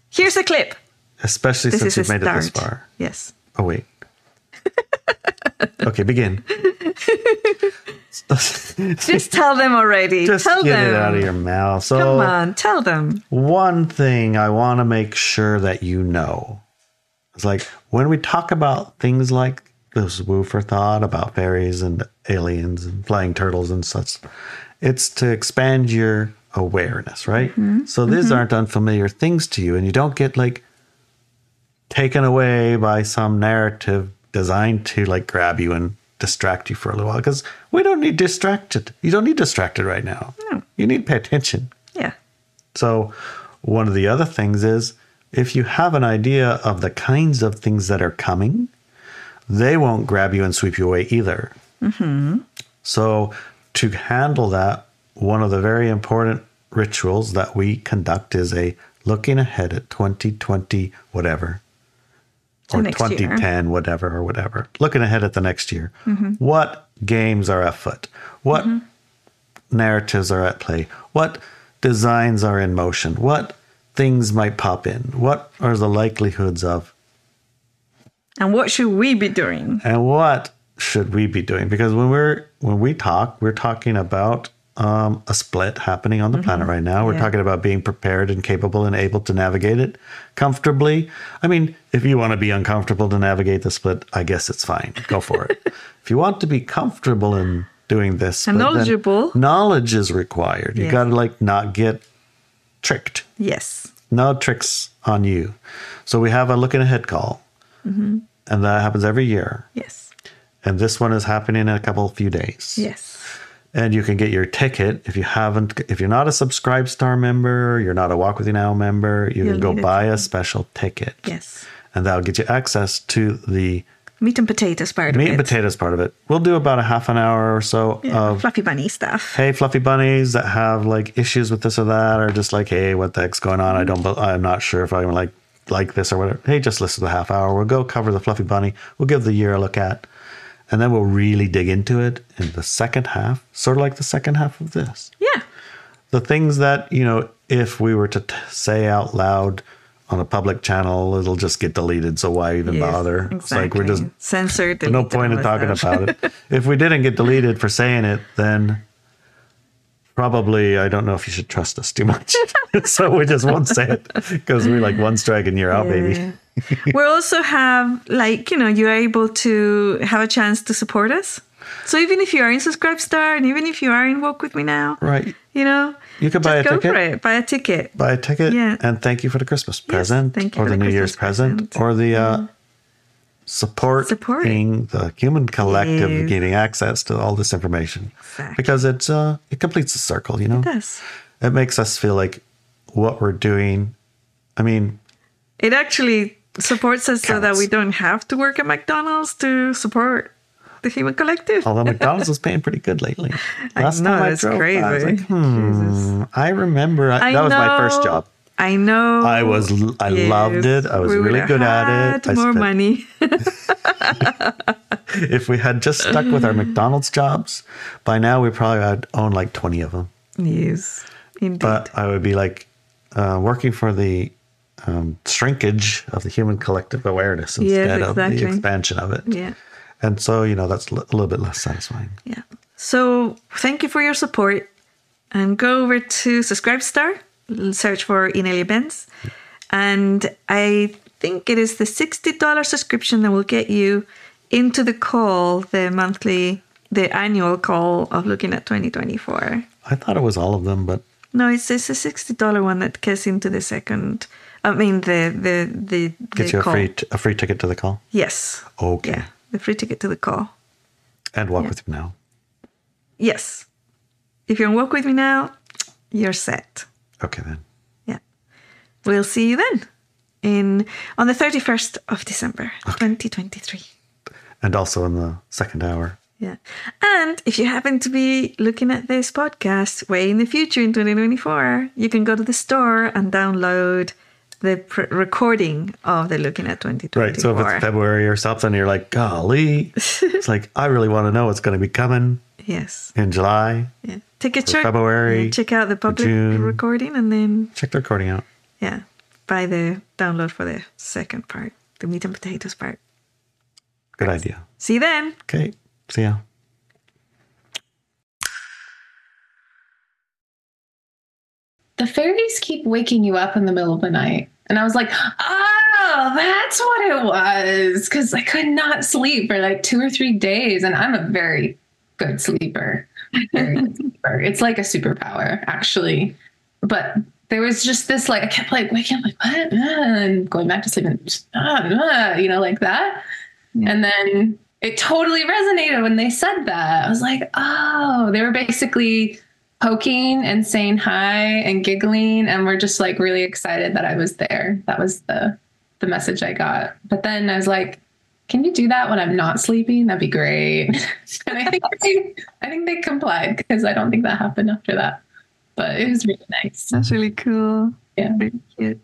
Here's 0.09 0.37
a 0.39 0.45
clip. 0.45 0.75
especially 1.23 1.73
This 1.73 1.81
since 1.81 1.97
you've 1.99 2.09
made 2.09 2.23
it 2.27 2.35
this 2.35 2.49
far 2.49 2.89
Yes. 2.97 3.35
Oh 3.59 3.65
wait 3.65 3.85
okay 5.83 6.03
begin 6.03 6.43
Just 8.29 9.33
tell 9.33 9.57
them 9.57 9.75
already. 9.75 10.27
Just 10.27 10.45
tell 10.45 10.63
get 10.63 10.77
them. 10.77 10.95
it 10.95 10.97
out 10.97 11.15
of 11.15 11.21
your 11.21 11.33
mouth. 11.33 11.83
So, 11.83 11.99
Come 11.99 12.21
on, 12.21 12.55
tell 12.55 12.81
them. 12.81 13.23
one 13.29 13.87
thing 13.87 14.37
I 14.37 14.51
want 14.51 14.79
to 14.79 14.85
make 14.85 15.15
sure 15.15 15.59
that 15.61 15.83
you 15.83 16.03
know 16.03 16.61
is 17.35 17.45
like 17.45 17.63
when 17.91 18.09
we 18.09 18.19
talk 18.19 18.53
about 18.53 18.99
things 18.99 19.33
like 19.33 19.63
this 19.95 20.21
woo 20.21 20.45
for 20.45 20.61
thought 20.61 21.03
about 21.03 21.35
fairies 21.35 21.83
and 21.83 22.03
aliens 22.29 22.85
and 22.85 23.07
flying 23.07 23.35
turtles 23.35 23.71
and 23.71 23.85
such. 23.85 24.19
It's 24.81 25.09
to 25.11 25.31
expand 25.31 25.91
your 25.91 26.35
awareness, 26.55 27.27
right? 27.27 27.51
Mm-hmm. 27.51 27.87
So 27.87 28.05
these 28.07 28.27
mm-hmm. 28.27 28.35
aren't 28.35 28.53
unfamiliar 28.53 29.09
things 29.09 29.47
to 29.49 29.63
you, 29.63 29.77
and 29.77 29.87
you 29.87 29.93
don't 29.93 30.15
get 30.15 30.37
like 30.37 30.63
taken 31.89 32.25
away 32.25 32.77
by 32.77 33.03
some 33.03 33.39
narrative 33.39 34.11
designed 34.33 34.85
to 34.87 35.05
like 35.05 35.27
grab 35.27 35.61
you 35.61 35.73
and 35.73 35.97
distract 36.19 36.71
you 36.71 36.77
for 36.77 36.91
a 36.91 36.93
little 36.97 37.09
while 37.09 37.19
because 37.19 37.45
we 37.71 37.83
don't 37.83 38.01
need 38.01 38.17
distracted. 38.17 38.93
You 39.03 39.11
don't 39.11 39.25
need 39.25 39.37
distracted 39.37 39.85
right 39.85 40.05
now. 40.05 40.35
No. 40.51 40.63
You 40.77 40.87
need 40.87 41.07
to 41.07 41.13
pay 41.13 41.17
attention. 41.17 41.71
Yeah. 41.95 42.13
So, 42.75 43.13
one 43.63 43.89
of 43.89 43.95
the 43.95 44.07
other 44.07 44.25
things 44.25 44.65
is 44.65 44.95
if 45.33 45.57
you 45.57 45.65
have 45.65 45.95
an 45.95 46.05
idea 46.05 46.61
of 46.65 46.81
the 46.81 46.91
kinds 46.91 47.43
of 47.43 47.57
things 47.57 47.89
that 47.89 48.03
are 48.03 48.11
coming, 48.11 48.69
they 49.49 49.77
won't 49.77 50.07
grab 50.07 50.35
you 50.35 50.45
and 50.45 50.55
sweep 50.55 50.79
you 50.79 50.87
away 50.87 51.03
either. 51.11 51.53
Mm-hmm. 51.83 52.39
So, 52.83 53.33
to 53.75 53.89
handle 53.91 54.49
that, 54.51 54.87
one 55.15 55.43
of 55.43 55.51
the 55.51 55.61
very 55.61 55.89
important 55.89 56.43
rituals 56.71 57.33
that 57.33 57.55
we 57.55 57.77
conduct 57.77 58.35
is 58.35 58.53
a 58.53 58.77
looking 59.05 59.39
ahead 59.39 59.73
at 59.73 59.91
2020, 59.91 60.93
whatever, 61.13 61.61
or 62.73 62.83
next 62.83 63.01
year. 63.01 63.11
2010, 63.11 63.71
whatever, 63.71 64.15
or 64.15 64.23
whatever. 64.23 64.69
Looking 64.81 65.03
ahead 65.03 65.25
at 65.25 65.35
the 65.35 65.41
next 65.41 65.71
year. 65.73 65.93
Mm-hmm. 66.07 66.33
What 66.35 66.89
games 67.05 67.51
are 67.51 67.63
afoot? 67.63 68.09
What 68.43 68.65
mm-hmm. 68.65 69.77
narratives 69.77 70.31
are 70.31 70.45
at 70.45 70.61
play? 70.61 70.89
What 71.13 71.39
designs 71.81 72.43
are 72.43 72.59
in 72.59 72.75
motion? 72.75 73.17
What 73.17 73.57
things 73.95 74.33
might 74.33 74.57
pop 74.57 74.87
in? 74.87 75.03
What 75.15 75.53
are 75.61 75.77
the 75.77 75.89
likelihoods 75.89 76.65
of 76.65 76.95
And 78.41 78.53
what 78.53 78.71
should 78.71 78.89
we 78.89 79.15
be 79.15 79.29
doing? 79.29 79.81
and 79.85 80.07
what 80.07 80.51
should 80.77 81.15
we 81.15 81.27
be 81.27 81.41
doing 81.41 81.69
because 81.69 81.95
when 81.95 82.11
we're 82.11 82.45
when 82.59 82.81
we 82.81 82.93
talk 82.93 83.41
we're 83.41 83.53
talking 83.53 83.97
about 83.97 84.49
um, 84.77 85.23
a 85.29 85.35
split 85.35 85.79
happening 85.79 86.21
on 86.21 86.33
the 86.33 86.43
planet 86.43 86.67
right 86.67 86.83
now 86.83 87.05
we're 87.07 87.13
Mm-hmm. 87.13 87.19
Yeah. 87.19 87.25
talking 87.25 87.41
about 87.41 87.63
being 87.63 87.81
prepared 87.81 88.29
and 88.31 88.43
capable 88.43 88.85
and 88.87 88.97
able 88.97 89.21
to 89.21 89.33
navigate 89.33 89.79
it 89.79 89.97
comfortably 90.35 91.09
i 91.43 91.47
mean 91.47 91.75
if 91.93 92.05
you 92.05 92.19
want 92.19 92.33
to 92.33 92.37
be 92.37 92.51
uncomfortable 92.51 93.09
to 93.09 93.19
navigate 93.19 93.63
the 93.63 93.71
split 93.71 94.05
i 94.13 94.23
guess 94.25 94.51
it's 94.51 94.65
fine 94.65 94.93
go 95.07 95.21
for 95.21 95.45
it 95.45 95.63
if 96.03 96.11
you 96.11 96.19
want 96.19 96.41
to 96.41 96.47
be 96.49 96.61
comfortable 96.61 97.37
in 97.37 97.67
doing 97.87 98.17
this 98.17 98.49
And 98.49 98.59
knowledgeable. 98.59 99.31
knowledge 99.35 99.95
is 99.95 100.11
required 100.11 100.77
you 100.77 100.87
Yeah. 100.87 100.91
got 100.91 101.05
to 101.05 101.15
like 101.15 101.41
not 101.41 101.73
get 101.73 102.03
tricked 102.83 103.23
Yes. 103.39 103.93
no 104.11 104.35
tricks 104.35 104.91
on 105.05 105.23
you 105.25 105.55
so 106.05 106.19
we 106.19 106.31
have 106.31 106.51
a 106.51 106.57
looking 106.57 106.81
ahead 106.81 107.07
call 107.07 107.41
Mm-hmm. 107.87 108.19
and 108.51 108.65
that 108.65 108.81
happens 108.83 109.05
every 109.05 109.25
year 109.27 109.67
Yes. 109.75 110.11
and 110.65 110.79
this 110.81 110.99
one 110.99 111.13
is 111.13 111.25
happening 111.25 111.61
in 111.63 111.69
a 111.69 111.79
couple 111.79 112.09
few 112.09 112.31
days. 112.31 112.77
Yes. 112.81 113.14
And 113.77 113.93
you 113.93 114.05
can 114.05 114.17
get 114.17 114.31
your 114.31 114.47
ticket 114.47 115.03
if 115.09 115.17
you 115.17 115.25
haven't 115.25 115.81
if 115.89 115.99
you're 115.99 116.09
not 116.09 116.29
a 116.29 116.33
subscribe 116.33 116.89
star 116.89 117.17
member, 117.17 117.81
you're 117.81 117.93
not 117.95 118.13
a 118.13 118.17
Walk 118.17 118.39
With 118.39 118.47
You 118.47 118.53
Now 118.53 118.73
member, 118.73 119.33
you 119.35 119.45
You'll 119.45 119.55
can 119.55 119.61
go 119.61 119.83
buy 119.83 120.05
a 120.05 120.17
special 120.17 120.69
ticket. 120.75 121.15
Yes. 121.27 121.67
And 121.95 122.07
that'll 122.07 122.23
get 122.23 122.39
you 122.39 122.45
access 122.49 123.01
to 123.01 123.33
the 123.49 123.83
Meat 124.21 124.39
and 124.39 124.47
potatoes 124.47 124.93
part 124.93 125.17
meat 125.17 125.25
of 125.25 125.31
and 125.35 125.39
potatoes 125.39 125.75
part 125.77 125.93
of 125.93 125.99
it. 126.01 126.15
We'll 126.29 126.39
do 126.39 126.55
about 126.55 126.79
a 126.79 126.83
half 126.85 127.09
an 127.09 127.19
hour 127.19 127.55
or 127.57 127.61
so 127.61 128.01
Yeah, 128.05 128.31
of 128.31 128.41
fluffy 128.43 128.63
bunny 128.63 128.89
stuff. 128.89 129.35
hey 129.35 129.51
fluffy 129.53 129.81
bunnies 129.81 130.33
that 130.35 130.47
have 130.47 130.87
like 130.87 131.19
issues 131.19 131.51
with 131.51 131.63
this 131.63 131.79
or 131.79 131.85
that 131.87 132.21
or 132.21 132.31
just 132.31 132.53
like 132.53 132.69
hey 132.69 132.95
what 132.95 133.15
the 133.15 133.23
heck's 133.23 133.41
going 133.41 133.61
on 133.61 133.75
i 133.77 133.83
don't 133.85 134.07
i'm 134.07 134.41
not 134.41 134.63
sure 134.63 134.83
if 134.85 134.93
i'm 134.93 135.11
like 135.11 135.31
like 135.69 135.95
this 135.95 136.13
or 136.13 136.19
whatever 136.19 136.41
hey 136.47 136.61
just 136.61 136.81
listen 136.81 137.01
to 137.03 137.07
the 137.07 137.11
half 137.11 137.31
hour 137.31 137.55
we'll 137.55 137.65
go 137.65 137.83
cover 137.85 138.13
the 138.13 138.21
fluffy 138.21 138.45
bunny 138.45 138.73
we'll 138.99 139.07
give 139.07 139.25
the 139.25 139.33
year 139.33 139.53
a 139.55 139.59
look 139.61 139.77
at 139.77 140.07
and 140.71 140.81
then 140.81 140.91
we'll 140.93 141.05
really 141.05 141.47
dig 141.49 141.69
into 141.69 142.01
it 142.01 142.25
in 142.39 142.51
the 142.53 142.63
second 142.63 143.09
half 143.09 143.45
sort 143.53 143.77
of 143.77 143.81
like 143.83 143.97
the 143.97 144.03
second 144.05 144.37
half 144.37 144.61
of 144.61 144.73
this 144.73 145.11
Yeah. 145.21 145.43
the 146.11 146.21
things 146.21 146.59
that 146.59 146.91
you 146.93 147.05
know 147.05 147.29
if 147.49 147.79
we 147.81 147.95
were 147.95 148.09
to 148.09 148.21
t- 148.21 148.35
say 148.49 148.87
out 148.87 149.15
loud 149.15 149.63
on 150.11 150.21
a 150.21 150.25
public 150.25 150.63
channel 150.63 151.17
it'll 151.17 151.37
just 151.37 151.61
get 151.61 151.75
deleted 151.75 152.19
so 152.19 152.31
why 152.31 152.57
even 152.57 152.75
Yes, 152.75 152.93
bother 152.93 153.29
it's 153.33 153.51
like 153.51 153.75
we're 153.75 153.85
just 153.85 154.05
censored. 154.19 154.83
no 154.91 155.05
point 155.05 155.33
in 155.33 155.43
talking 155.43 155.71
about 155.71 156.09
it. 156.11 156.33
If 156.51 156.67
we 156.67 156.77
didn't 156.77 157.03
get 157.03 157.17
deleted 157.17 157.61
for 157.61 157.69
saying 157.69 158.05
it, 158.05 158.21
then 158.37 158.83
probably 160.15 160.79
I 160.79 160.89
don't 160.89 161.05
know 161.07 161.15
if 161.15 161.27
you 161.27 161.33
should 161.33 161.49
trust 161.49 161.79
us 161.79 161.93
too 161.93 162.05
much. 162.05 162.35
so 162.85 163.11
we 163.17 163.25
just 163.27 163.45
won't 163.45 163.69
say 163.69 163.89
it 163.89 164.09
because 164.31 164.67
we're 164.69 164.81
like 164.81 164.99
one 164.99 165.17
strike 165.17 165.47
and 165.47 165.59
you're 165.59 165.73
out, 165.73 165.89
baby. 165.89 166.33
We 166.95 167.03
also 167.03 167.43
have 167.43 167.87
like 168.09 168.51
you 168.51 168.57
know 168.57 168.69
you're 168.69 168.93
able 169.07 169.29
to 169.45 169.99
have 170.03 170.21
a 170.23 170.27
chance 170.29 170.63
to 170.63 170.75
support 170.75 171.11
us. 171.11 171.41
So 171.87 171.97
even 171.99 172.21
if 172.21 172.33
you 172.35 172.43
are 172.43 172.51
in 172.53 172.61
Subscribe 172.61 173.01
Star 173.01 173.35
and 173.37 173.47
even 173.47 173.67
if 173.67 173.81
you 173.83 173.91
are 173.91 174.07
in 174.07 174.21
Walk 174.21 174.43
with 174.43 174.55
Me 174.55 174.63
now, 174.63 174.97
Right. 175.01 175.35
you 175.53 175.65
know, 175.65 175.95
You 176.21 176.31
could 176.31 176.43
buy 176.43 176.57
a 176.57 176.63
go 176.65 176.77
ticket. 176.77 176.91
for 176.93 176.97
it. 177.01 177.23
Buy 177.23 177.33
a 177.33 177.43
ticket. 177.43 177.97
Buy 177.97 178.13
a 178.13 178.17
ticket 178.19 178.53
Yeah. 178.53 178.77
and 178.81 179.01
thank 179.03 179.25
you 179.25 179.31
for 179.31 179.39
the 179.39 179.45
Christmas 179.47 179.81
present 179.81 180.35
thank 180.35 180.57
you 180.57 180.63
or 180.63 180.69
the, 180.69 180.77
New 180.77 180.91
Year's 180.91 181.17
present, 181.17 181.71
present. 181.71 181.77
or 181.81 181.95
the 181.95 182.17
uh, 182.17 182.47
support 183.47 184.09
Supporting. 184.09 184.87
the 184.87 185.13
human 185.17 185.47
collective 185.49 186.11
Yes. 186.11 186.29
getting 186.29 186.55
access 186.55 187.03
to 187.05 187.19
all 187.19 187.35
this 187.35 187.53
information 187.53 188.13
Exactly. 188.21 188.55
because 188.57 188.85
it's 188.85 189.09
uh, 189.11 189.37
it 189.51 189.59
completes 189.61 189.93
the 189.93 189.99
circle, 189.99 190.41
you 190.41 190.49
know. 190.49 190.59
It 190.61 190.65
does. 190.65 191.01
It 191.43 191.51
makes 191.53 191.79
us 191.79 191.99
feel 191.99 192.15
like 192.15 192.43
what 192.93 193.21
we're 193.21 193.33
doing. 193.51 193.95
I 194.57 194.63
mean, 194.63 194.99
It 195.59 195.73
actually 195.73 196.37
supports 196.59 197.09
us 197.09 197.23
so 197.23 197.41
that 197.41 197.57
we 197.57 197.67
don't 197.67 197.93
have 197.93 198.27
to 198.29 198.37
work 198.37 198.59
at 198.59 198.67
McDonald's 198.67 199.35
to 199.35 199.75
support 199.75 200.33
the 200.83 200.89
human 200.89 201.15
collective. 201.15 201.67
Although 201.67 201.85
McDonald's 201.93 202.29
was 202.29 202.39
paying 202.39 202.61
pretty 202.61 202.79
good 202.79 203.01
lately. 203.03 203.33
I 203.75 203.83
Last 203.85 204.01
know, 204.01 204.11
time 204.11 204.23
I 204.23 204.31
it's 204.31 204.41
drove, 204.43 204.59
by, 204.59 204.75
I 204.77 204.93
was 204.95 205.03
crazy. 205.03 205.17
like, 205.19 205.27
hmm. 205.27 206.23
I 206.35 206.49
remember 206.51 207.11
I, 207.11 207.29
I 207.31 207.33
that 207.33 207.43
was 207.43 207.51
my 207.53 207.79
first 207.79 208.03
job. 208.03 208.27
I 208.57 208.77
know. 208.77 209.23
I 209.23 209.43
was, 209.43 209.73
I 209.99 210.11
loved 210.11 210.65
it. 210.65 210.87
I 210.87 211.01
was 211.01 211.13
really 211.13 211.41
good 211.47 211.61
at 211.61 212.15
it. 212.17 212.29
I 212.29 212.35
More 212.35 212.53
spent- 212.53 212.59
money. 212.59 213.07
If 215.17 215.49
we 215.49 215.59
had 215.59 215.81
just 215.81 216.01
stuck 216.01 216.27
with 216.27 216.45
our 216.45 216.53
McDonald's 216.53 217.09
jobs, 217.09 217.63
by 218.03 218.19
now 218.19 218.43
we 218.43 218.51
probably 218.51 218.83
had 218.83 219.07
owned 219.15 219.33
like 219.35 219.53
twenty 219.53 219.81
of 219.81 219.93
them. 219.93 220.09
yes, 220.37 221.07
indeed. 221.41 221.61
But 221.61 221.91
I 221.95 222.09
would 222.09 222.23
be 222.23 222.35
like 222.35 222.67
uh, 223.15 223.39
working 223.41 223.71
for 223.71 223.93
the 223.93 224.33
um, 224.87 225.19
shrinkage 225.27 226.05
of 226.13 226.23
the 226.23 226.29
human 226.29 226.59
collective 226.59 227.07
awareness 227.07 227.59
instead 227.59 228.03
of 228.03 228.17
the 228.17 228.47
expansion 228.47 228.99
of 228.99 229.13
it. 229.13 229.23
yeah. 229.27 229.55
And 230.03 230.21
so 230.21 230.43
you 230.43 230.55
know 230.55 230.69
that's 230.69 230.89
a 230.91 230.95
little 230.95 231.27
bit 231.27 231.41
less 231.41 231.61
satisfying. 231.61 232.11
Yeah. 232.25 232.43
So 232.77 233.37
thank 233.57 233.83
you 233.83 233.89
for 233.89 234.03
your 234.03 234.15
support. 234.15 234.71
And 235.33 235.57
go 235.59 235.83
over 235.83 235.99
to 235.99 236.43
Subscribe 236.43 236.83
Star, 236.83 237.19
search 237.73 238.05
for 238.05 238.31
Inelia 238.31 238.65
Benz. 238.65 239.09
And 239.71 240.27
I 240.49 240.95
think 241.19 241.51
it 241.51 241.59
is 241.59 241.79
the 241.79 241.85
$60 241.85 242.65
subscription 242.65 243.23
that 243.23 243.33
will 243.33 243.43
get 243.43 243.69
you 243.69 244.07
into 244.51 244.85
the 244.85 244.95
call, 244.95 245.61
the 245.61 245.91
monthly, 245.91 246.63
the 246.93 247.15
annual 247.17 247.59
call 247.59 248.07
of 248.13 248.27
looking 248.27 248.55
at 248.55 248.67
2024. 248.67 249.65
I 249.87 249.95
thought 249.97 250.17
it 250.17 250.23
was 250.23 250.37
all 250.37 250.55
of 250.55 250.65
them, 250.65 250.87
but 250.87 251.03
No, 251.33 251.49
it's, 251.49 251.69
it's 251.71 251.91
a 251.91 251.95
$60 251.95 252.63
one 252.63 252.79
that 252.79 253.01
gets 253.01 253.27
into 253.27 253.51
the 253.51 253.61
second, 253.61 254.29
I 254.65 254.73
mean, 254.75 255.03
the, 255.03 255.31
the, 255.35 255.69
the, 255.73 256.09
gets 256.37 256.51
the 256.51 256.57
you 256.57 256.61
a 256.61 256.63
call. 256.63 256.73
free 256.73 256.89
t- 256.89 257.07
a 257.13 257.19
free 257.19 257.35
ticket 257.35 257.59
to 257.61 257.67
the 257.67 257.75
call. 257.77 258.01
Yes. 258.11 258.65
Okay. 258.81 259.11
Yeah. 259.11 259.25
The 259.53 259.59
free 259.59 259.75
ticket 259.75 260.01
to 260.01 260.09
the 260.09 260.17
call. 260.17 260.49
And 261.35 261.51
walk 261.51 261.65
Yeah. 261.65 261.69
with 261.69 261.87
me 261.89 261.93
now. 261.99 262.15
Yes. 263.19 263.67
If 264.49 264.59
you're 264.59 264.69
on 264.69 264.75
Walk 264.75 264.93
With 264.93 265.05
Me 265.07 265.13
Now, 265.13 265.53
you're 266.11 266.33
set. 266.33 266.85
Okay 267.23 267.43
then. 267.45 267.59
Yeah. 268.07 268.19
We'll 269.05 269.25
see 269.25 269.49
you 269.51 269.57
then 269.57 269.89
in 270.43 270.87
on 271.19 271.27
the 271.27 271.33
31st 271.35 271.99
of 272.09 272.25
December, 272.25 272.73
2023. 272.87 273.81
And 274.63 274.75
also 274.77 275.05
in 275.05 275.15
the 275.15 275.37
second 275.51 275.83
hour. 275.83 276.19
Yeah. 276.39 276.57
And 277.03 277.41
if 277.47 277.59
you 277.59 277.67
happen 277.67 277.99
to 278.01 278.09
be 278.11 278.55
looking 278.59 278.91
at 278.91 279.09
this 279.09 279.31
podcast 279.33 280.09
way 280.09 280.31
in 280.31 280.39
the 280.39 280.47
future 280.47 280.83
in 280.83 280.93
2024, 280.93 281.91
you 281.97 282.09
can 282.09 282.25
go 282.25 282.35
to 282.37 282.43
the 282.43 282.53
store 282.53 283.05
and 283.15 283.33
download 283.33 284.13
the 284.61 284.77
pr- 284.77 285.03
recording 285.11 285.95
of 286.05 286.29
the 286.29 286.39
Looking 286.39 286.67
at 286.67 286.81
2024. 286.81 287.23
Right. 287.23 287.41
So 287.41 287.57
if 287.57 287.67
it's 287.67 287.85
February 287.85 288.27
or 288.27 288.37
something, 288.37 288.75
you're 288.75 288.87
like, 288.87 289.11
golly. 289.11 289.93
it's 289.97 290.49
like, 290.49 290.71
I 290.77 290.87
really 290.87 291.09
want 291.09 291.27
to 291.27 291.33
know 291.33 291.47
what's 291.47 291.61
going 291.61 291.79
to 291.79 291.81
be 291.81 291.89
coming 291.89 292.41
yes. 292.65 293.13
in 293.17 293.33
July. 293.33 293.87
Yeah. 294.03 294.19
Take 294.39 294.57
a 294.59 294.63
check. 294.63 294.83
February, 294.83 295.51
check 295.51 295.73
out 295.73 295.89
the 295.89 295.97
public 295.97 296.29
recording 296.29 297.17
and 297.17 297.33
then 297.33 297.71
Check 297.75 297.93
the 297.93 297.99
recording 297.99 298.29
out. 298.29 298.45
yeah, 298.79 299.01
buy 299.47 299.65
the 299.65 300.03
download 300.19 300.51
for 300.51 300.67
the 300.67 300.85
second 300.99 301.49
part, 301.49 301.73
the 302.01 302.07
meat 302.07 302.27
and 302.27 302.35
potatoes 302.35 302.75
part. 302.75 302.99
Good 304.19 304.29
idea. 304.29 304.63
See 304.77 304.95
you 304.95 305.01
then. 305.01 305.35
Okay. 305.45 305.73
See 306.11 306.23
ya. 306.23 306.37
The 311.97 312.07
fairies 312.07 312.59
keep 312.61 312.85
waking 312.85 313.25
you 313.25 313.37
up 313.37 313.57
in 313.57 313.67
the 313.67 313.73
middle 313.73 313.95
of 313.95 314.01
the 314.01 314.11
night. 314.11 314.49
And 314.67 314.79
I 314.79 314.85
was 314.85 314.95
like, 314.95 315.11
oh, 315.13 316.33
that's 316.35 316.81
what 316.81 317.01
it 317.03 317.25
was. 317.25 318.09
Because 318.09 318.33
I 318.33 318.41
could 318.41 318.69
not 318.69 319.05
sleep 319.05 319.49
for 319.49 319.59
like 319.59 319.83
two 319.83 320.01
or 320.01 320.11
three 320.11 320.33
days. 320.33 320.83
And 320.83 320.95
I'm 320.95 321.15
a 321.15 321.29
very 321.29 321.79
good 322.17 322.41
sleeper. 322.41 323.07
Very 323.53 323.77
good 323.77 323.97
sleeper. 323.97 324.41
It's 324.41 324.61
like 324.61 324.79
a 324.79 324.83
superpower, 324.83 325.63
actually. 325.67 326.35
But 326.81 327.17
there 327.51 327.61
was 327.61 327.85
just 327.85 328.09
this 328.09 328.29
like 328.29 328.43
I 328.43 328.47
kept 328.47 328.73
like 328.73 328.91
waking 328.91 329.19
up 329.19 329.25
like 329.25 329.37
what 329.45 329.73
Ah, 329.73 330.17
and 330.17 330.49
going 330.49 330.67
back 330.67 330.83
to 330.83 330.89
sleep 330.89 331.07
and 331.07 331.23
just, 331.25 331.47
ah, 331.55 331.89
ah, 331.93 332.35
you 332.37 332.49
know 332.49 332.61
like 332.61 332.81
that. 332.81 333.23
Yeah. 333.75 333.91
And 333.91 334.05
then 334.05 334.59
it 334.81 334.97
totally 334.97 335.45
resonated 335.45 336.03
when 336.03 336.17
they 336.17 336.31
said 336.31 336.65
that. 336.65 337.07
I 337.07 337.09
was 337.09 337.23
like, 337.23 337.51
oh, 337.55 338.31
they 338.33 338.43
were 338.43 338.51
basically 338.51 339.39
poking 339.81 340.45
and 340.45 340.67
saying 340.67 340.99
hi 340.99 341.43
and 341.45 341.85
giggling 341.85 342.49
and 342.49 342.65
we're 342.65 342.77
just 342.77 343.01
like 343.01 343.19
really 343.19 343.43
excited 343.43 343.95
that 343.95 344.05
I 344.05 344.17
was 344.17 344.37
there. 344.37 344.83
That 344.87 344.99
was 344.99 345.21
the 345.23 345.59
the 346.01 346.07
message 346.07 346.43
I 346.43 346.53
got. 346.53 346.97
But 347.05 347.23
then 347.23 347.49
I 347.49 347.57
was 347.57 347.67
like, 347.67 348.01
can 348.49 348.65
you 348.65 348.73
do 348.73 348.89
that 348.89 349.09
when 349.09 349.19
I'm 349.19 349.37
not 349.37 349.61
sleeping? 349.61 350.07
That'd 350.07 350.21
be 350.21 350.29
great. 350.29 350.89
and 351.47 351.59
I 351.59 351.71
think 351.71 351.83
they, 352.03 352.35
I 352.63 352.69
think 352.69 352.87
they 352.87 353.01
complied 353.01 353.57
because 353.57 353.85
I 353.85 353.93
don't 353.93 354.11
think 354.11 354.23
that 354.25 354.39
happened 354.39 354.71
after 354.71 354.95
that. 354.95 355.23
But 355.77 356.01
it 356.01 356.09
was 356.09 356.27
really 356.27 356.45
nice. 356.63 356.89
That's 356.91 357.11
really 357.11 357.31
cool. 357.31 357.93
Yeah. 358.17 358.37
Very 358.37 358.53
cute. 358.77 359.01